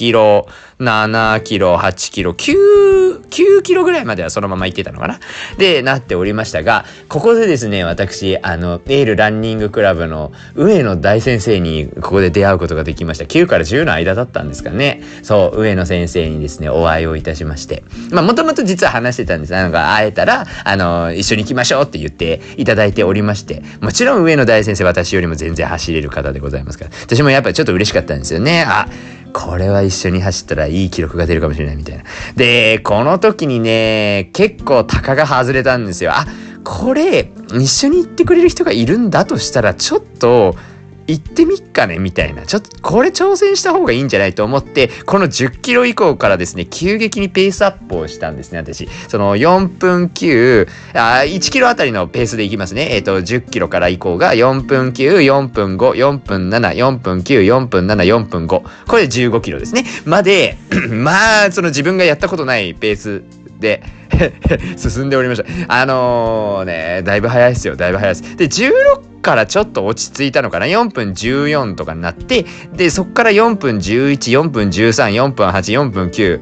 [0.00, 5.20] キロ、7キロ、8キロ、9、9キロぐらいまではそのまま行ってたのかな？
[5.58, 13.26] で、なっておりましたが、ここでですね、私、あの、エールランニングクラブの上野大先生にここで出会うことができました。
[13.26, 15.02] 9から10の間だったんですかね。
[15.22, 17.84] そう、上野先生にですね、お会いをいたしまして。
[18.10, 19.52] まあ、もともと実は話してたんです。
[19.52, 28.64] なんか、会えたら、あの、一緒に行きましょうって言っていただいておりまして、もちろん上野大先生、私よりも全然走れる方でございますから、私もやっぱりちょっと嬉しかったんですよね。
[28.66, 28.88] あ、
[29.32, 32.04] これは一緒に走ったらいい記録が出るかもしれないみたいな。
[32.36, 36.12] で、この時にね、結構鷹が外れたんですよ。
[36.12, 36.26] あ、
[36.64, 40.54] これ、一緒に行ってくれる人がいるんだとしたら、ちょっと、
[41.10, 42.46] 行ってみっかねみたいな。
[42.46, 48.88] ちょっとこれ挑戦した方がいいんじゃないと思って、この10キロ以降からですね、急激にペースアップをしたんですね、私。
[49.08, 52.88] その4分9、あ1キロあたりのペースでいきますね。
[52.92, 58.62] えっ、ー、と、10キロから以降が4分9、4分5、4分7、4分9、4分7、4分5。
[58.86, 59.84] これで15キロですね。
[60.04, 60.56] まで、
[60.90, 63.82] まあ、その自分がやったことないペースで
[64.76, 65.48] 進んでおりました。
[65.68, 67.76] あのー、ね、だいぶ早いですよ。
[67.76, 68.36] だいぶ早いです。
[68.36, 72.44] で、16からちょっと落ち着いたのかな？4分14とかになって、
[72.74, 76.40] で、そっから4分11、4分13、4分8、4分9、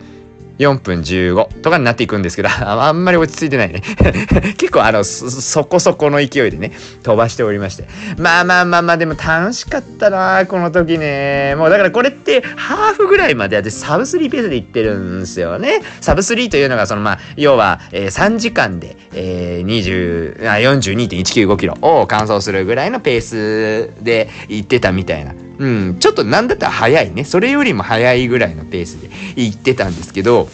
[0.59, 3.83] 4分15とかになっていくんですけど、 あんまり落ち着いてないね。
[4.59, 7.89] 結構あのそ、そこそこの勢いでね、飛ばしておりまして。
[8.19, 11.55] まあまあまあまあ、でも楽しかったなこの時ね。
[11.57, 15.81] もうだからこれってハーフぐらいまで私サブスリーペースで行ってるんですよね。
[16.01, 25.35] サブスリーというのがそのまあ、要は、えー、3時間で、えー、20、42.195キロを完走するぐらいのペースで行ってたみたいな。
[25.59, 27.25] うん、ちょっとなんだったら早いね。
[27.25, 30.49] それよりも早いぐらいのペースで行ってたんですけど、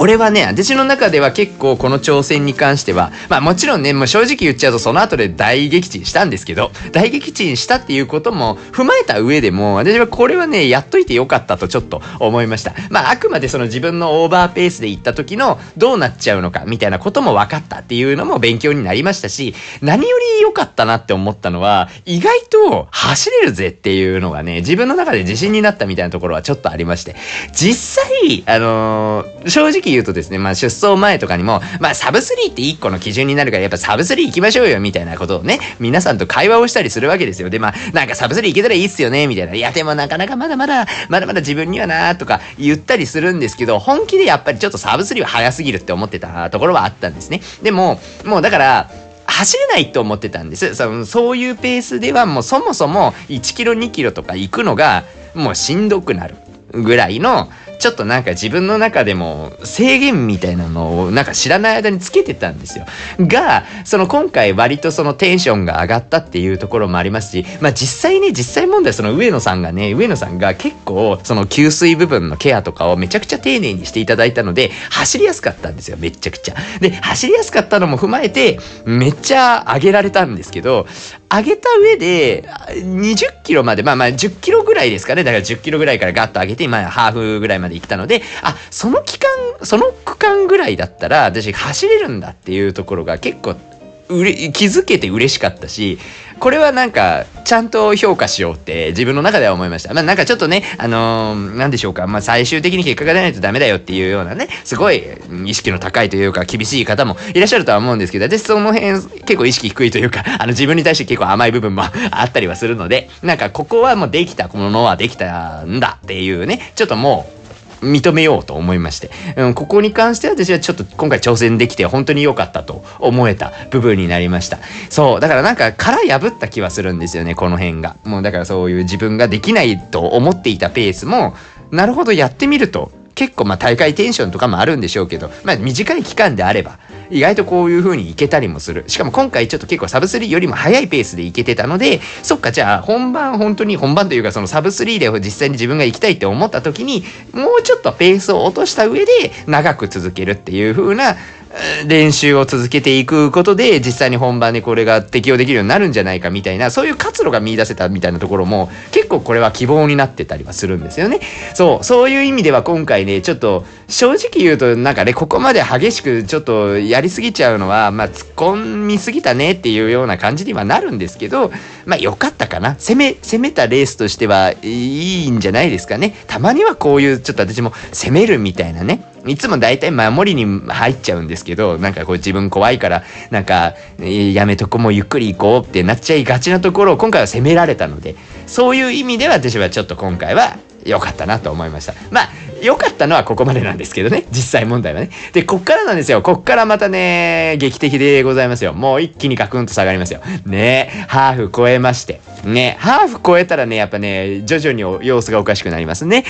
[0.00, 12.72] これはね、私の中では結構この挑戦に関しては、まあもちろんね、もう正直言っちゃうとその後で大撃沈したんですけど、大撃沈したっていうことも踏まえた上でも、私はこれはね、やっといてよかったとちょっと思いました。
[12.88, 27.16] まああくまでその自分のオーバーペースで行った時のどうなっちゃうのかみたいなことも分かったっていうのも勉強になりましたし、何より良かったなって思ったのは、意外と走れるぜっていうのがね、自分の中で自信になったみたいなところはちょっとありまして、
[27.52, 37.50] 実際、あのー、正直直言うとですね、まあ出走前とかにも、まあサブ3って1個の基準になるからやっぱサブ3行きましょうよみたいなことをね、皆さんと会話をしたりするわけですよ。
[37.50, 39.54] で、まあなんかサブ3行けたらいいっすよね、みたいな。
[39.54, 47.40] いやでもなかなかまだまだ、まだまだ自分にはなとか言ったりするんですけど、本気でやっぱりちょっとサブ3は早すぎるって思ってたところはあったんですね。
[47.62, 48.90] でも、もうだから、
[49.26, 50.74] 走れないと思ってたんです。
[50.74, 56.36] そのそういうペースではもうそもそも1キロ2キロとか行くのがもうしんどくなる
[56.72, 57.48] ぐらいの
[57.80, 62.84] ちょっとなんか自分の中でも制限みたいなのをなんか知らない間につけてたんですよ。
[63.18, 76.54] が、その今回割とそのテンションが上がったっていうところもありますし、まあ実際ね、実際問題その上野さんがね、上野さんが結構その給水部分のケアとかをめちゃくちゃ丁寧にしていただいたので、走りやすかったんですよ、めっちゃくちゃ。
[76.80, 80.86] で、走りやすかったのも踏まえて、めっちゃ上げられたんですけど、
[81.32, 85.22] 上げた上で、20キロまで、まあまあ10キロぐらいですかね。
[85.22, 89.28] だから10キロぐらいからガッと上げて、まあハーフぐらいまで行ったので、あ、その期間、
[89.62, 93.54] その区間ぐらいだったら、私走れるんだっていうところが結構
[94.10, 95.98] うれ気づけて嬉しかったし、
[96.40, 99.92] これはなんか、ちゃんと評価しようって自分の中では思いました。
[99.92, 105.02] まあなんかちょっとね、あのー、なんでしょうか、まあ最終的に結果が出ないとダメだよっていうようなね、すごい
[105.44, 117.39] 意識の高いというか厳しい方もいらっしゃるとは思うんですけど、私その辺結構意識低いというか、 あの自分に対して結構甘い部分も あったりはするので、なんかここはもうできたものはできたんだっていうね、ちょっともう、
[117.80, 124.58] 認めようと思いまして、うん、ここに関しては私はちょっと今回挑戦できて本当に良かったと思えた部分になりました。
[124.88, 127.96] そう、だからなんか殻破った気はするんですよね、この辺が。
[128.04, 131.34] もうだからそういう自分ができないと思っていたペースも、
[131.70, 136.78] なるほどやってみると結構まあ大会テンションとかもあるんでしょうけど、まあ短い期間であれば、
[137.10, 138.84] 意外とこういう風にいけたりもする。
[138.86, 149.12] しかも今回ちょっと結構サブ3よりも早いペースでいけてたので、そっか、じゃあ本番本当に本番というかそのサブ3で実際に自分が行きたいって思った時に、もうちょっとペースを落とした上で
[149.46, 151.16] 長く続けるっていう風な
[151.86, 161.20] 練習を続けていくことで実際に本番でこれが適用できるようになるんじゃないかみたいなそういう活路が見出せたみたいなところも結構これは希望になってたりはするんですよね。
[161.54, 171.50] そうそういう意味では今回ねちょっと正直言うとなんかねここまで激しくちょっとやりすぎちゃうのはまあ突っ込みすぎたねっていうような感じにはなるんですけど
[171.84, 176.14] まあ良かったかな攻め攻めたレースとしてはいいんじゃないですかね。
[176.28, 188.16] たまにはこういうちょっと私も攻めるみたいなねいつも大体守りに入っちゃうんですけど、なんかこう自分怖いから、なんか、やめとこもゆっくり行こうってなっちゃいがちなところを今回は攻められたので、
[188.46, 191.94] そういう意味で私はちょっと今回は良かったなと思いました。
[192.10, 192.28] まあ、
[192.62, 194.26] 良かったのはここまでなんですけどね。
[194.30, 195.10] 実際問題はね。
[195.32, 196.22] で、こっからなんですよ。
[196.22, 198.74] こっからまたね、劇的でございますよ。
[198.74, 200.20] もう一気にガクンと下がりますよ。
[200.44, 202.20] ねハーフ超えまして。
[202.44, 206.24] ねハーフ超えたらね、やっぱね、徐々に様子がおかしくなりますね。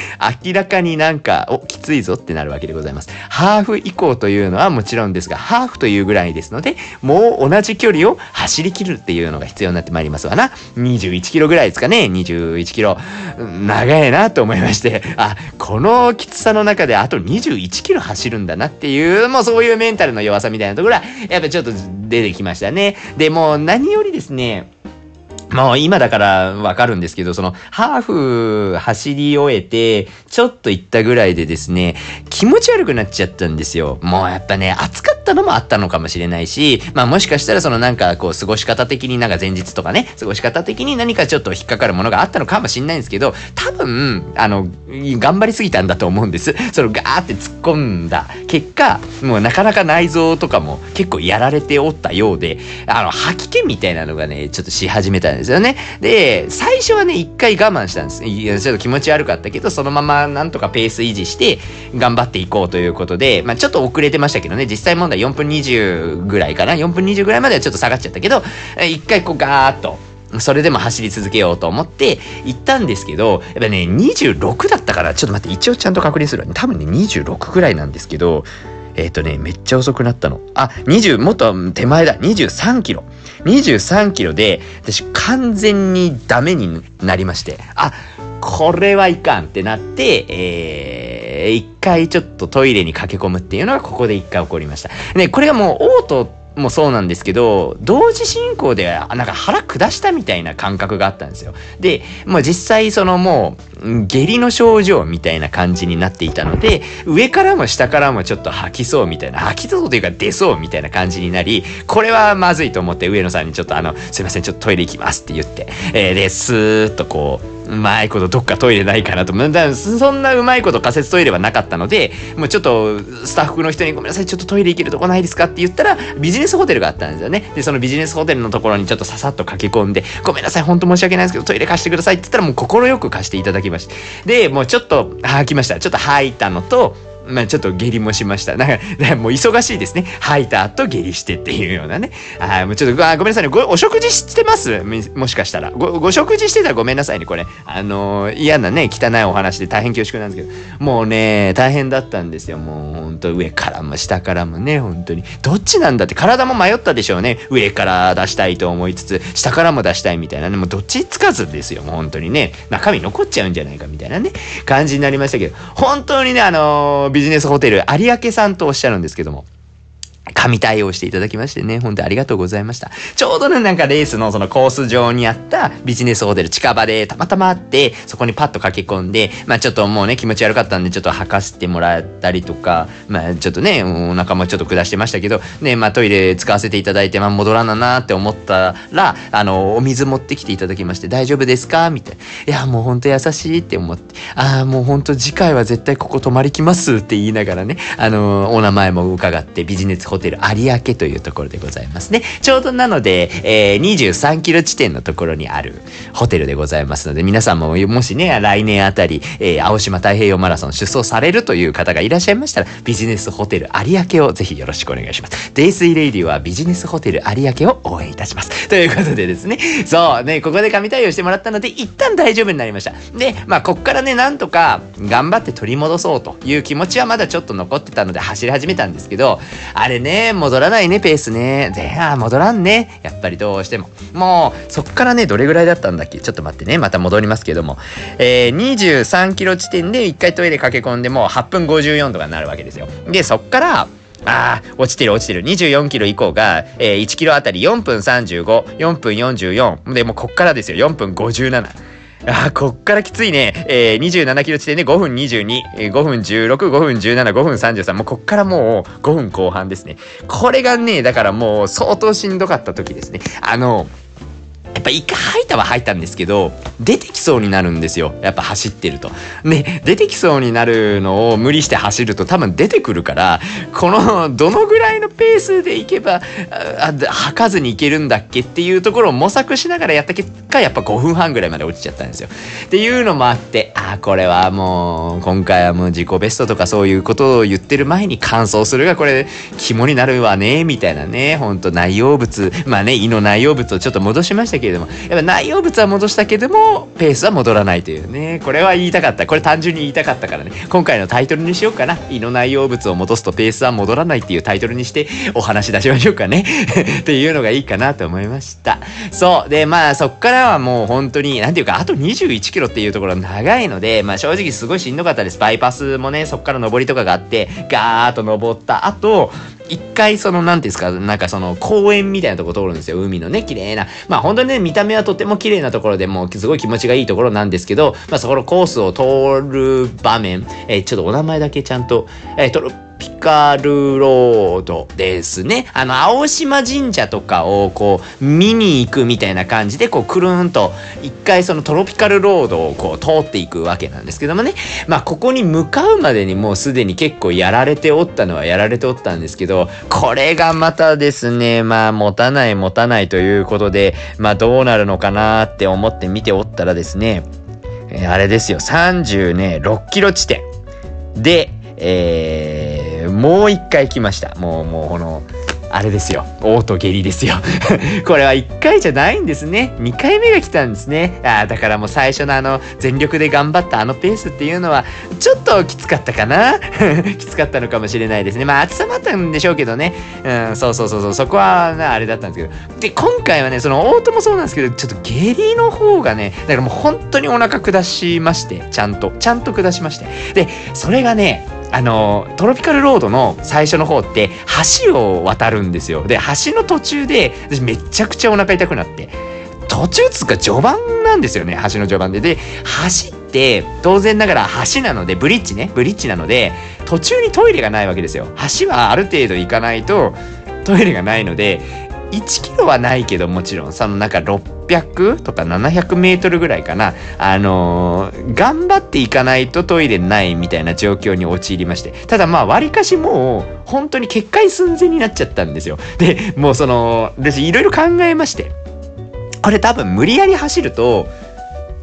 [0.45, 3.11] 明らかになんか、お、きついぞってなるわけでございます。
[3.29, 10.51] ハーフ以降というのはもちろんですが、ハーフというぐらいですので、もう同じ距離を走り切るっていうのが必要になってまいりますわな。
[10.77, 12.05] 21キロぐらいですかね。
[12.05, 12.99] 21キロ。
[13.39, 21.73] 長いなと思いまして、あ、このきつさの中であと21キロ走るんだなっていう、もうそういうメンタルの弱さみたいなところは、やっぱちょっと
[22.09, 22.97] 出てきましたね。
[23.17, 24.73] で、も何よりですね、
[25.53, 31.97] もう今だからわかるんですけど、そのハーフ走り終えて、ちょっと行ったぐらいでですね、
[32.29, 33.99] 気持ち悪くなっちゃったんですよ。
[34.03, 46.55] もうやっぱね、暑かったのもあったのかもしれないし、まあもしかしたらそのなんかこう過ごし方的になんか前日とかね、過ごし方的に何かちょっと引っかかるものがあったのかもしれないんですけど、多分、あの、頑張りすぎたんだと思うんです。
[46.73, 55.77] そのガーって突っ込んだ結果、もうなかなか内臓とかも結構やられておったようで、あの、吐き気みたいなのがね、ちょっとし始めたんですですよね。
[56.01, 58.25] で、最初はね、一回我慢したんです。
[58.25, 61.59] いや、ちょっと気持ち悪かったけど、そのままなんとかペース維持して、
[61.97, 68.43] 頑張っていこうということで、まあちょっと遅れてましたけどね、実際問題4分20ぐらいかな、4分20ぐらいまではちょっと下がっちゃったけど、
[68.89, 69.99] 一回こうガーッと、
[70.39, 76.53] それでも走り続けようと思って行ったんですけど、やっぱね、26だったから、ちょっと待って、一応ちゃんと確認するわ、ね。
[76.55, 78.45] 多分ね、26ぐらいなんですけど、
[78.97, 80.41] えっ、ー、とね、めっちゃ遅くなったの。
[80.55, 82.17] あ、20、もっと手前だ。
[82.17, 83.05] 23キロ。
[83.45, 87.93] 23キロで、私完全にダメになりまして、あ、
[88.41, 94.91] これはいかんってなって、えー、一回ちょっとトイレに駆け込むっていうのがここで一回起こりました。
[95.17, 101.55] ね、これがもう、嘔吐もそうなんですけど、同時進行で、なんか腹下したみたいな感覚があったんですよ。
[101.79, 119.33] で、まあ実際そのもう、下痢の症状みたいな感じになっていたので、上からも下からもちょっと吐きそうみたいな、吐きそうというか出そうみたいな感じになり、これはまずいと思って上野さんにちょっとあの、すいません、ちょっとトイレ行きますって言って、えー、で、スーッとこう、うまいことどっかトイレないかなと。
[119.33, 125.45] だそんなうまいこと仮設トイレはなかったので、もうちょっとスタッフの人にごめんなさい、ちょっとトイレ行けるとこないですか？
[125.45, 127.53] って言ったら、ビジネスホテルがあったんですよね。
[127.55, 133.95] で、そのビジネスホテルのところにちょっとささっと駆け込んで、ごめんなさい、ほんと申し訳ないですけど、トイレ貸してくださいって言ったらもう快く貸していただきました。
[134.27, 135.79] で、もうちょっと、吐きました。
[135.79, 136.97] ちょっと吐いたのと、
[137.31, 138.57] まあちょっと下痢もしました。
[138.57, 140.05] なんか、もう忙しいですね。
[140.21, 142.11] 吐いた後下痢してっていうようなね。
[142.39, 143.49] あもうちょっとごめんなさいね。
[143.49, 144.83] ごお食事してます？
[145.15, 146.01] もしかしたらご。
[146.01, 147.27] ご食事してたらごめんなさいね。
[147.27, 147.47] これ。
[147.65, 150.85] あのー、嫌なね、汚いお話で大変恐縮なんですけど。
[150.85, 152.59] もうね、大変だったんですよ。
[152.59, 155.23] もうほんと上からも下からもね、本当に。
[155.43, 157.39] どっちなんだって体も迷ったでしょうね。
[157.51, 160.57] 上から出したいと思いつつ、下からも出したいみたいなね。
[160.57, 161.83] もうどっちつかずですよ。
[161.83, 162.53] もう本当にね。
[162.71, 164.33] 中身残っちゃうんじゃないかみたいなね。
[164.65, 165.57] 感じになりましたけど。
[165.75, 169.45] 本当にね、あのービジネスホテル有明さんとおっしゃるんですけども、
[170.35, 172.91] 神対応していただきましてね、本当ありがとうございました。
[173.17, 192.23] ちょうどね、なんかレースのそのコース上にあったビジネスホテル近場でたまたまあって、そこにパッと駆け込んで、まあちょっともうね、気持ち悪かったんで、ちょっと吐かせてもらったりとか、まあちょっとね、お腹もちょっと下してましたけど、ね、まあトイレ使わせていただいて、まあ戻らななって思ったら、あの、お水持ってきていただきまして、大丈夫ですかみたいな。
[192.53, 202.23] いや、もう本当優しいって思って、ああ、もう本当次回は絶対ここ泊まり来ますって言いながらね、あの、お名前も伺って、ビジネスホテル有明というところでございますね。
[202.43, 205.75] ちょうどなので、えー、23キロ地点のところにある
[206.13, 215.53] ホテルでございますので、皆さんももしね、来年あたり、えー、青島太平洋マラソン出走されるという方がいらっしゃいましたら、ビジネスホテル有明をぜひよろしくお願いします。
[215.55, 218.69] デイスイレイディはビジネスホテル有明を応援いたします。
[218.69, 222.93] ということでですね、そうね、ここで神対応してもらったので、一旦大丈夫になりました。
[223.17, 229.41] で、まあ、こっからね、なんとか頑張って取り戻そうという気持ちはまだちょっと残ってたので走り始めたんですけど、
[229.75, 231.73] あれね、ね戻らないね、ペースね。
[231.77, 233.01] 前半戻らんね。
[233.03, 233.89] やっぱりどうしても。
[234.13, 236.19] もう、そっからね、どれぐらいだったんだっけ？
[236.19, 236.79] ちょっと待ってね。
[236.79, 237.79] また戻りますけども。
[238.19, 242.89] えー、23キロ地点で1回トイレ駆け込んでもう8分54とかになるわけですよ。
[243.09, 243.87] で、そっから、あ
[244.27, 245.45] あ、落ちてる落ちてる。
[245.45, 248.45] 24キロ以降が、えー、1キロあたり4分35、
[248.79, 249.93] 4分44。
[249.95, 250.89] で、もうこっからですよ。
[250.89, 251.65] 4分57。
[252.33, 253.67] あこっからきついね。
[253.69, 257.95] えー、27キロ地点で5分22、え、5分16、5分17、5分33。
[257.95, 259.97] もうこっからもう5分後半ですね。
[260.29, 263.21] これがね、だからもう相当しんどかった時ですね。
[263.43, 263.89] あの、
[264.81, 268.15] やっぱ一回吐いたは吐いたんですけど、出てきそうになるんですよ。
[268.23, 269.11] やっぱ走ってると。
[269.45, 273.41] で、出てきそうになるのを無理して走ると多分出てくるから、
[273.75, 276.23] この、どのぐらいのペースでいけば、
[276.81, 282.29] あ吐かずにいけるんだっけっていうところを模索しながらやった結果、やっぱ5分半ぐらいまで落ちちゃったんですよ。
[282.65, 289.27] っていうのもあって、ああ、これはもう、今回はもう自己ベストとかそういうことを言ってる前に完走するがこれ
[289.59, 299.27] 肝になるわね、みたいなね、ほんと内容物、まあね、胃の内容物をちょっと戻しましたけどれども、やっぱ内容物は戻したけども、ペースは戻らないというね、これは言いたかった。
[299.27, 301.99] これ単純に言いたかったからね、今回のタイトルにしようかな。
[302.11, 306.45] 胃の内容物を戻すとペースは戻らないっていうタイトルにしてお話し出しましょうかね。
[307.01, 308.79] っていうのがいいかなと思いました。
[309.11, 309.51] そう。
[309.51, 315.39] で、まあそっからはもう本当に、なんていうか、あと21キロっていうところ長いので、まあ正直すごいしんどかったです。
[315.39, 319.33] バイパスもね、そっから上りとかがあって、ガーッと登った後、
[319.71, 323.01] 一回その、なんていうんですか、なんかその公園みたいなとこ通るんですよ。
[323.01, 323.87] 海のね、綺麗な。
[324.09, 332.71] まあ本当にね、見た目はとても綺麗なところでもうすごい気持ちがいいところなんですけど、まあそこのコースを通る場面、えー、ちょっとお名前だけちゃんと、えー、トロ
[333.01, 335.67] ピカルロードですね。
[335.73, 340.73] あの、青島神社とかをこう、見に行くみたいな感じで、こう、くるんと、
[341.03, 344.55] 一回そのトロピカルロードをこう、通っていくわけなんですけどもね。
[344.87, 357.23] まあ、ここに向かうまでにもうすでに結構やられておったのはやられておったんですけど、これがまたですね、まあ、持たない持たないということで、まあ、どうなるのかなって思って見ておったらですね、
[357.91, 360.43] え、あれですよ、36キロ地点
[361.17, 362.70] で、えー、
[363.11, 364.35] もう一回来ました。
[364.37, 365.23] もう、もう、この、
[365.73, 366.27] あれですよ。
[366.41, 367.37] 嘔吐下痢ですよ。
[368.05, 369.73] これは1回じゃないんですね。
[369.79, 371.21] 2回目が来たんですね。
[371.25, 374.85] ああだからもう最初のあの、全力で頑張ったあのペースっていうのは、
[375.21, 376.59] ちょっときつかったかな
[377.19, 378.45] きつかったのかもしれないですね。
[378.45, 379.95] まあ、暑さもあったんでしょうけどね。
[380.25, 382.81] うん、そうそうそうそう、そこは、あれだったんですけど。
[382.81, 390.07] で、今回はね、その、オートもそうなんですけど、ちょっと下痢の方がね、だからもう本当にお腹下しまして、ちゃんと、ちゃんと下しまして。
[390.35, 394.31] で、それがね、あのトロピカルロードの最初の方って
[394.85, 396.07] 橋を渡るんですよ。
[396.07, 399.09] で橋の途中で私めちゃくちゃお腹痛くなって。
[399.69, 402.21] 途中つうか序盤なんですよね橋の序盤で。
[402.21, 406.53] で橋って当然ながら橋なのでブリッジねブリッジなので
[406.87, 408.27] 途中にトイレがないわけですよ。
[408.59, 410.13] 橋はある程度行かないと
[410.65, 428.53] トイレがないので1キロはないけどもちろんそのなんか600とか700メートルぐらいかなあのー、頑張っていかないとトイレないみたいな状況に陥りましてただまあわりかしもう本当に決壊寸前になっちゃったんですよでもうその私いろいろ考えまして
[429.43, 431.07] これ多分無理やり走ると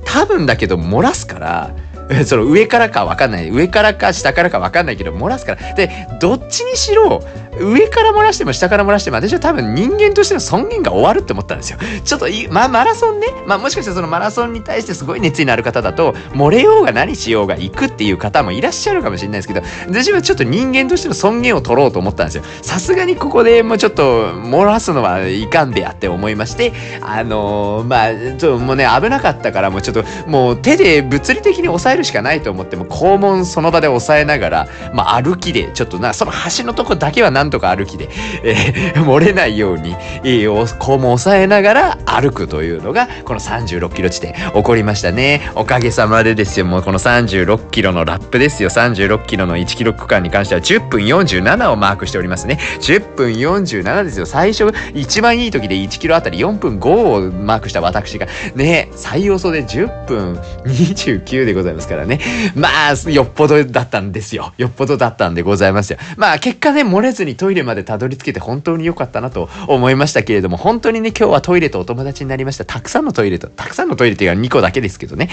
[0.06, 1.76] 多分だけど漏らすから
[2.26, 3.50] その上からかわかんない。
[3.50, 5.74] 上からか下からかわかんないけど、漏らすから。
[5.74, 7.22] で、どっちにしろ、
[7.60, 11.80] 上から漏らしても下から漏らしても、私は多分人間としての尊厳が終わるって思ったんですよ。
[12.04, 13.28] ちょっとまあ、マラソンね。
[13.46, 22.44] まあ、もしかしたらそのマラソンに対してすごい熱意のある方だと、漏れようが何しようが行くっていう方もいらっしゃるかもしれないですけど、私はちょっと人間としての尊厳を取ろうと思ったんですよ。
[22.62, 38.10] さすがにここでもうちょっと漏らすのはいかんべやって思いまして、あのー、まあ、ちょっともうね、危なかったから、もうちょっと、もう手で物理的に抑えるしかないと思っても肛門その場で押さえながら、まあ、歩きでちょっとなその端のとこだけは何んとか歩きで、
[38.44, 45.50] えー、 漏れないように、えー、肛門を押さえながら歩くというのがこの36キロ地点起こりましたね。
[45.56, 46.66] おかげさまでですよ。
[46.66, 48.70] もうこの36キロのラップですよ。
[48.70, 52.60] 36キロの1キロ区間に関しては10分47をマークしておりますね。
[52.82, 54.26] 10分47ですよ。
[54.26, 60.36] 最初一番いい時で1キロあたり4分5をマークした私がね最遅で10分
[60.66, 62.20] 29でございますからね。
[62.56, 64.54] まあ、よっぽどだったんですよ。
[64.58, 66.00] よっぽどだったんでございますよ。
[66.18, 72.66] まあ、結果ね、漏れずにトイレまでたどり着けて本当に良かったなと思いましたけれども、本当にね、今日はトイレとお友達になりました。
[72.66, 75.30] たくさんのトイレと、たくさんのトイレっていうか2個だけですけどね。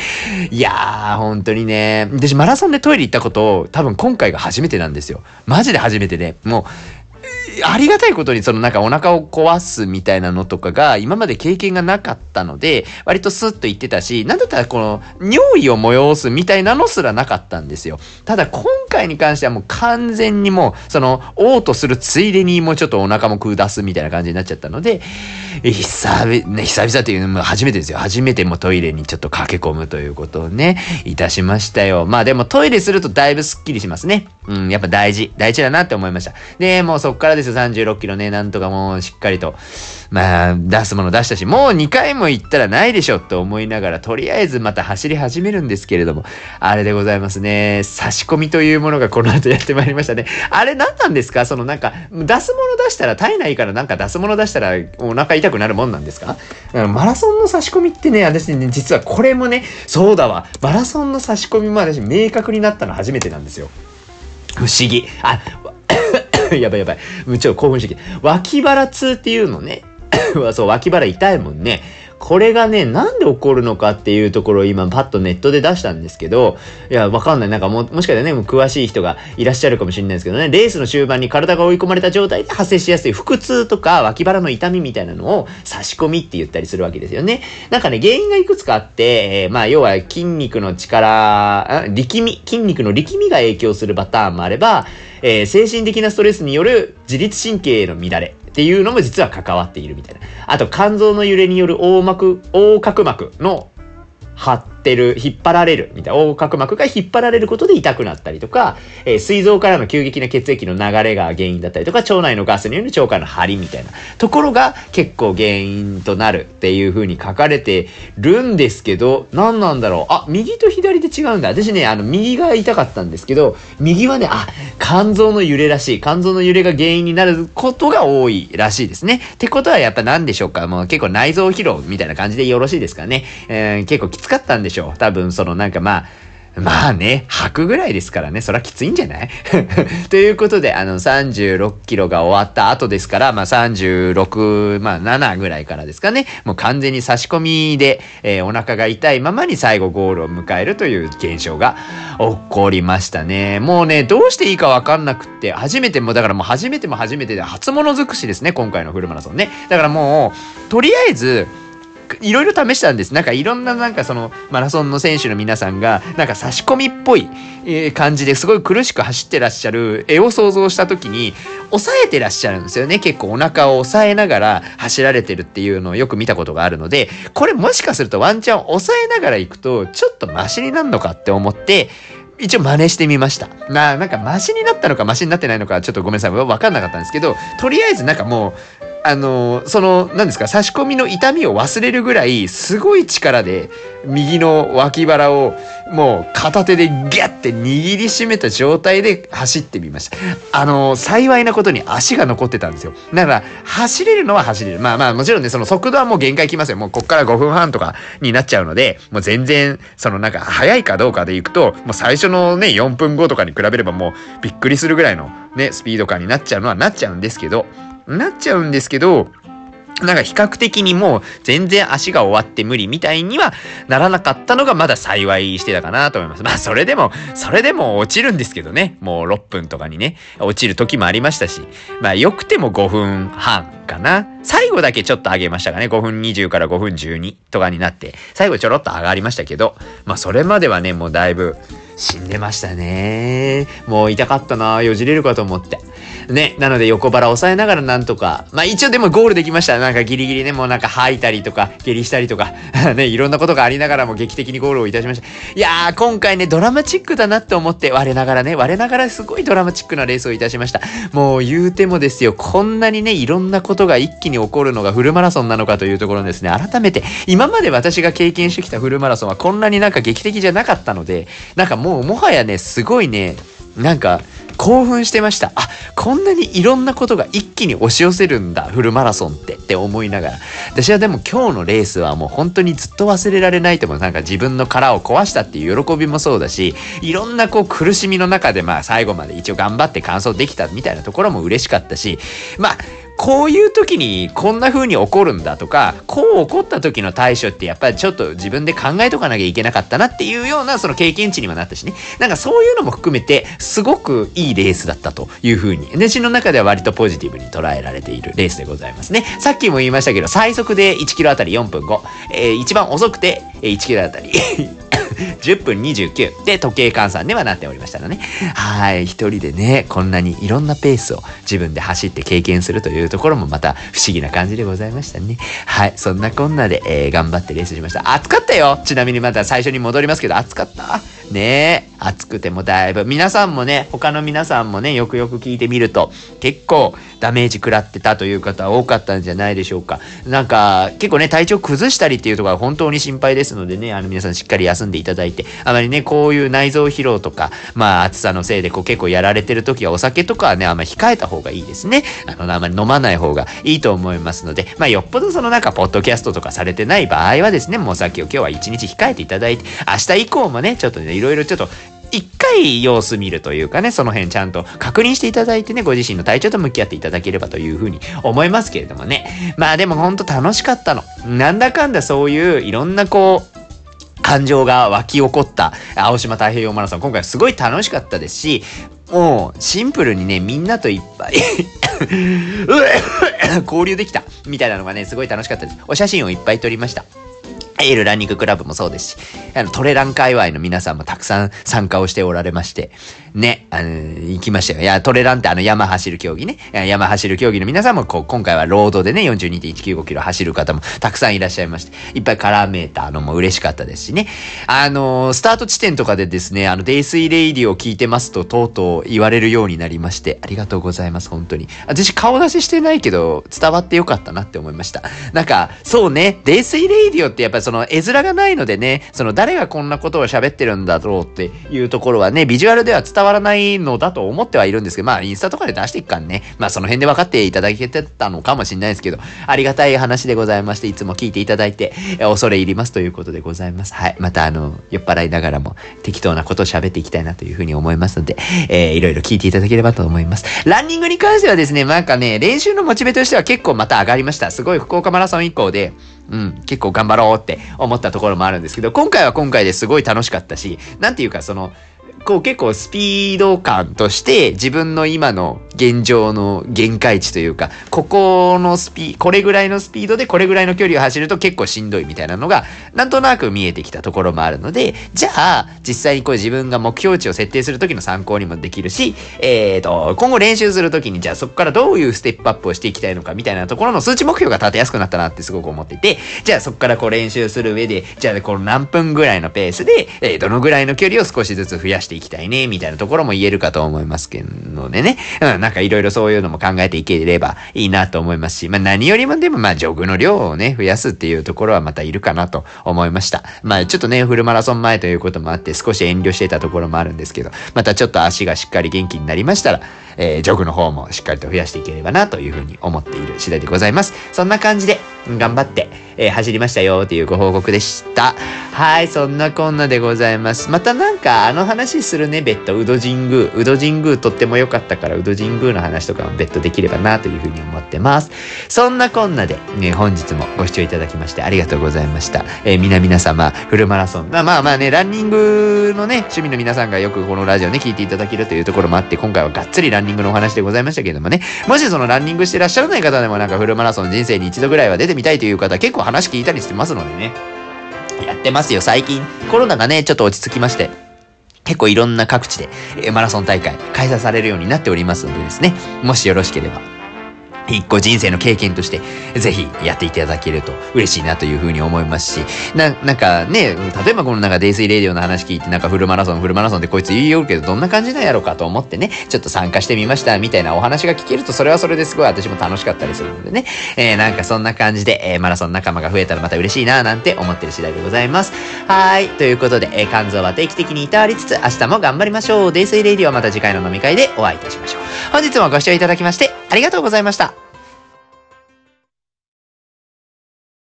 [0.51, 5.23] いやー、本当にね、私マラソンでトイレ行ったことを多分今回が初めてなんですよ。
[5.47, 6.65] マジで初めてで、もう、
[7.63, 17.99] ありがたいことにそのなんかお腹を壊すみたいなのとかが今まで経験がなかったので割とスッと言ってたしなんだったらこの尿意を催すみたいなのすらなかったんですよ。
[18.25, 25.01] ただ今回に関してはもう完全にもうその嘔吐するついでにもうちょっとお腹も下すみたいな感じになっちゃったので
[25.63, 27.99] 久々ね久々っていうのも初めてですよ。
[27.99, 32.07] 初めてもトイレにちょっと駆け込むということをねいたしましたよ。
[32.07, 34.27] まあでもトイレするとだいぶスッキリしますね。
[34.47, 35.33] うんやっぱ大事。
[35.37, 36.35] 大事だなって思いました。
[36.59, 39.55] でもうそっからですですよ、36キロね、なんとかもうしっかりと。
[40.11, 46.25] まあ、出すもの出したし、もう2回も行ったらないでしょと思いながら、とりあえずまた走り始めるんですけれども、
[46.61, 47.83] あれでございますね。
[47.83, 50.27] 差し込みというものがこの後やってまいりましたね。
[50.51, 51.47] あれ何なんですか？
[51.47, 56.37] そのなんか、出すもの出したら体内からなんか出すもの出したらお腹痛くなるもんなんですか？
[56.73, 60.47] マラソンの差し込みってね、私ね、実はこれもね、そうだわ。
[60.61, 63.69] マラソンの差し込みも私明確になったの初めてなんですよ。
[64.55, 65.09] 不思議。
[65.23, 65.41] あ、
[66.61, 66.99] やばいやばい。
[67.39, 68.03] ちょっと興奮してきて。
[68.23, 69.83] 脇腹痛っていうのね。
[70.53, 71.83] そう、脇腹痛いもんね。
[72.25, 76.57] これがね、なんで起こるのかっていうところを今パッとネットで出したんですけど、
[76.91, 77.49] いや、わかんない。
[77.51, 87.43] なんかも、もしかしたらね、もう詳しい人がいらっしゃるかもしれないですけどね、レースの終盤に体が追い込まれた状態で発生しやすい腹痛とか脇腹の痛みみたいなのを差し込みって言ったりするわけですよね。
[87.69, 94.87] なんかね、原因がいくつかあって、え、まあ、要は筋肉の力、力み、筋肉の力みが影響するパターンもあれば、
[95.27, 98.37] えー、精神的なストレスによる自律神経への乱れ。
[98.49, 100.21] っていうのも実は関わっているみたいな。
[100.47, 103.71] あと、肝臓の揺れによる横膜、横隔膜の
[104.35, 108.77] 発ってる、引っ張られる、みたいな、横隔膜が引っ張られることで痛くなったりとか、
[109.07, 120.13] えー、膵臓からの急激な血液の流れが原因だったりとか、腸内のガスによる腸管の張りみたいなところが結構原因となるっていう風に書かれてるんですけど、何なんだろう？
[120.13, 121.49] あ、右と左で違うんだ。
[121.49, 124.47] 私ね、あの、右が痛かったんですけど、右はね、あ、
[124.79, 126.01] 肝臓の揺れらしい。
[126.01, 129.21] 肝臓の揺れが原因になることが多いらしいですね。
[129.35, 130.67] ってことはやっぱ何でしょうか？
[130.67, 133.25] もう結構内臓疲労みたいな感じでよろしいですかね？
[133.49, 134.99] えー、結構きつかったんでしょう。
[134.99, 136.05] 多分そのなんかまあ、
[136.57, 139.29] まあね、吐くぐらいですからね、そりゃきついんじゃない？
[140.09, 151.77] ということで、あの、36キロが終わった後ですから、まあ36、まあ7ぐらいからですかね、もう完全に差し込みで、えー、お腹が痛いままに最後ゴールを迎えるという現象が
[152.21, 153.59] 起こりましたね。
[153.59, 159.51] もうね、どうしていいかわかんなくって、初めても、だからもう初めても初めてで初物尽くしですね、今回のフルマラソンね。
[159.69, 160.33] だからも
[160.67, 161.49] う、とりあえず、
[162.21, 163.13] いろいろ試したんです。
[163.13, 167.29] なんかいろんななんかそのマラソンの選手の皆さんがなんか差し込みっぽい
[167.95, 171.35] 感じですごい苦しく走ってらっしゃる絵を想像した時に
[171.71, 172.99] 抑えてらっしゃるんですよね。
[172.99, 181.91] 結構お腹を抑えながら走られてるっていうのをよく見たことがあるので、これもしかするとワンチャン抑えながら行くとちょっとマシになるのかって思って
[182.39, 183.49] 一応真似してみました。
[183.71, 186.31] な、なんかマシになったのかマシになってないのかちょっとごめんなさい。
[186.33, 193.69] わかんなかったんですけど、とりあえずなんかもうあの、その、何ですか、差し込みの痛みを忘れるぐらい、すごい力で、
[194.07, 195.55] 右の脇腹を、
[195.93, 200.17] もう片手でギャッて握りしめた状態で走ってみました。
[200.53, 202.95] あの、幸いなことに足が残ってたんですよ。
[203.13, 204.81] だから、走れるのは走れる。
[204.81, 206.79] まあまあ、もちろんね、その速度はもう限界きますよ。
[206.79, 217.67] もうこっから5分半とかになっちゃうので、もう全然、そのなんか、速いかどうかでいくと、もう最初のね、4分後とかに比べればもう、びっくりするぐらいのね、スピード感になっちゃうのはなっちゃうんですけど、
[218.07, 219.29] なっちゃうんですけど、
[220.03, 223.53] なんか比較的にもう全然足が終わって無理みたいには
[223.87, 226.43] ならなかったのがまだ幸いしてたかなと思います。
[226.43, 228.97] まあそれでも、それでも落ちるんですけどね。
[229.01, 231.61] もう6分とかにね、落ちる時もありましたし。
[232.01, 234.27] まあよくても5分半かな。
[234.43, 235.87] 最後だけちょっと上げましたかね。
[235.87, 239.77] 5分20から5分12とかになって、最後ちょろっと上がりましたけど、
[240.07, 241.57] まあそれまではね、もうだいぶ
[241.97, 243.67] 死んでましたね。
[243.87, 245.79] もう痛かったなよじれるかと思って。
[246.29, 249.79] ね、なので横腹押さえながらなんとか、まあ一応でもゴールできました。
[249.79, 252.53] なんかギリギリね、もうなんか吐いたりとか、下痢したりとか、
[252.97, 255.27] ね、いろんなことがありながらも劇的にゴールをいたしました。
[255.55, 260.81] いやー、今回ね、ドラマチックだなって思って、我ながらね、我ながらすごいドラマチックなレースをいたしました。
[261.13, 271.27] もう言うてもですよ、こんなにね、いろんなことが一気に起こるのがフルマラソンなのかというところですね、改めて、今まで私が経験してきたフルマラソンはこんなになんか劇的じゃなかったので、
[271.57, 273.37] なんかもうもはやね、すごいね、
[273.77, 274.23] なんか、
[274.57, 275.53] 興奮してました。
[275.55, 280.39] あ、こんなにいろんなことが一気に押し寄せるんだ、フルマラソンってって思いながら。
[280.71, 283.99] 私はでも今日のレースはもう本当にずっと忘れられないと思う。
[283.99, 292.19] なんか自分の殻を壊したっていう喜びもそうだし、いろんなこう苦しみの中でまあ最後まで一応頑張って完走できたみたいなところも嬉しかったし、
[292.57, 292.79] まあ、
[293.17, 301.95] こういう時にこんな風に起こるんだとか、こう起こった時の対処ってやっぱりちょっと自分で考えとかなきゃいけなかったなっていうようなその経験値にもなったしね。
[302.19, 309.25] なんかそういうのも含めてすごくいいレースだったという風に、私の中では割とポジティブに捉えられているレースでございますね。
[309.39, 312.01] さっきも言いましたけど、最速で1キロあたり4分5、
[312.33, 313.43] えー、一番遅くて
[313.73, 314.31] 1キロあたり
[315.43, 318.19] 10分29で時計換算ではなっておりましたのね。
[318.55, 319.07] はい。
[319.07, 325.37] 一人でね、こんなにいろんなペースを自分で走って経験するというところもまた不思議な感じでございましたね。
[325.67, 325.93] はい。
[325.97, 328.13] そんなこんなで、えー、頑張ってレースしました。
[328.13, 331.01] 暑かったよちなみにまた最初に戻りますけど、暑かった？
[331.31, 333.05] ねえ、暑くてもだいぶ。
[333.05, 340.01] 皆さんもね、他の皆さんもね、よくよく聞いてみると、結構ダメージ食らってたという方多かったんじゃないでしょうか。
[340.27, 352.05] なんか、結構ね、体調崩したりっていうところは本当に心配ですのでね、あの皆さんしっかり休んでいただいて、あまりね、こういう内臓疲労とか、まあ暑さのせいでこう結構やられてる時はお酒とかはね、あんまり控えた方がいいですね。
[352.27, 361.69] あの、あんまり飲まない方がいいと思いますので、まあよっぽどそのなんか、ポッドキャストとかされてない場合はですね、もうお酒を今日は一日控えていただいて、明日以降もね、ちょっとね、いろいろちょっと
[362.13, 369.55] 一回様子見るというかね、その辺ちゃんと確認していただいてね、ご自身の体調と向き合っていただければというふうに思いますけれどもね。
[369.57, 371.03] まあでもほんと楽しかったの。
[371.27, 378.63] なんだかんだそういういろんなこう、感情が湧き起こった青島太平洋マラソン、今回すごい楽しかったですし、
[379.13, 381.35] もうシンプルにね、みんなといっぱい
[383.67, 385.79] 交流できたみたいなのがね、すごい楽しかったです。
[385.89, 387.05] お写真をいっぱい撮りました。
[387.81, 389.17] エールランニングクラブもそうですし、
[389.55, 392.91] あの、トレラン界隈の皆さんもたくさん参加をしておられまして、
[393.35, 394.81] ね、あの、行きましたよ。
[394.81, 396.57] いや、トレランってあの山走る競技ね。
[396.73, 404.29] 山走る競技の皆さんもこう、今回はロードでね、42.195キロ走る方もたくさんいらっしゃいまして、いっぱいカラーメーターのも嬉しかったですしね。
[404.69, 411.69] あの、スタート地点とかでですね、あの、デイスイレイディを聞いてますと、とうとう言われるようになりまして、ありがとうございます、本当に。
[411.89, 415.03] 私顔出ししてないけど、伝わってよかったなって思いました。
[415.33, 433.95] なんか、そうね、デイスイレイディオってやっぱその絵面がないのでね、その誰がこんなことを喋ってるんだろうっていうところはね、ビジュアルでは伝わらないのだと思ってはいるんですけど、まあインスタとかで出していくからね、まあその辺で分かっていただけてたのかもしれないですけど、ありがたい話でございまして、いつも聞いていただいて、恐れ入りますということでございます。
[433.95, 434.17] はい。
[434.19, 438.37] またあの、酔っ払いながらも適当なことを喋っていきたいなというふうに思いますので、
[438.69, 440.45] えー、いろいろ聞いていただければと思います。
[440.69, 444.51] ランニングに関してはですね、なんかね、練習のモチベとしては結構また上がりました。
[444.51, 445.93] すごい福岡マラソン以降で、
[446.31, 451.73] うん、結構頑張ろうって思ったところもあるんですけど、今回は今回ですごい楽しかったし、なんていうかその、
[452.25, 462.65] こう結構スピード感として自分の今の現状の限界値というか、ここのスピ、これぐらいのスピードでこれぐらいの距離を走ると結構しんどいみたいなのが、
[462.95, 485.17] なんとなく見えてきたところもあるので、じゃあ、実際にこう自分が目標値を設定するときの参考にもできるし、えっ、ー、と、今後練習するときにじゃあそこからどういうステップアップをしていきたいのかみたいなところの数値目標が立てやすくなったなってすごく思っていて、じゃあそこからこう練習する上で、じゃあこの何分ぐらいのペースで、え、どのぐらいの距離を少しずつ増やしていきたいね、みたいなところも言えるかと思いますけどね。
[485.41, 493.43] うん、なんかいろいろそういうのも考えていければいいなと思いますし、まあ何よりもでもまあジョグの量をね、増やすっていうところはまたいるかなと思いました。
[493.63, 499.81] まあちょっとね、フルマラソン前ということもあって少し遠慮してたところもあるんですけど、またちょっと足がしっかり元気になりましたら、
[500.17, 504.13] えー、ジョグの方もしっかりと増やしていければなというふうに思っている次第でございます。
[504.33, 504.99] そんな感じで
[505.29, 508.35] 頑張って、えー、走りましたよっていうご報告でした。
[508.73, 510.71] はい、そんなこんなでございます。
[510.71, 513.45] またなんかあの話するね、別途、宇戸神宮。
[513.55, 518.31] 宇戸神宮とっても良かったから、宇戸神宮の話とかも別途できればなというふうに思ってます。
[518.69, 522.45] そんなこんなで、ね、本日もご視聴いただきましてありがとうございました。
[522.65, 524.31] えー、皆々様、フルマラソン。
[524.31, 537.33] まあまあまあね、ランニングのね、趣味の皆さんがよくこのラジオね、聞いていただけるというところもあって、今回はがっつりランニングのお話でございましたけれどもね、もしそのランニングしてらっしゃらない方でもなんかフルマラソン人生に一度ぐらいは出てみたいという方、結構話聞いたりしてますのでね、
[538.27, 539.23] やってますよ、最近。
[539.51, 540.91] コロナがね、ちょっと落ち着きまして。
[541.65, 542.69] 結構いろんな各地で、
[543.03, 546.94] えマラソン大会開催されるようになっておりますのでですね、もしよろしければ
[547.69, 549.01] 一個人生の経験として、
[549.39, 563.65] ぜひやっていただけると嬉しいなというふうに思いますし、な、なんかね、例えばこのなんかデイスイレディオの話聞いて、なんかフルマラソン、フルマラソンでこいつ言いよるけど、どんな感じなんやろうかと思ってね、ちょっと参加してみました、みたいなお話が聞けると、それはそれですごい私も楽しかったりするのでね、
[563.97, 568.53] えー、なんかそんな感じで、えー、マラソン仲間が増えたらまた嬉しいな、なんて思ってる次第でございます。
[568.87, 569.29] はい。
[569.29, 572.73] ということで、えー、肝臓は定期的にいたわりつつ、明日も頑張りましょう。
[572.73, 575.03] デイスイレディオはまた次回の飲み会でお会いいたしましょう。
[575.33, 577.54] 本日もご視聴いただきまして、ありがとうございました。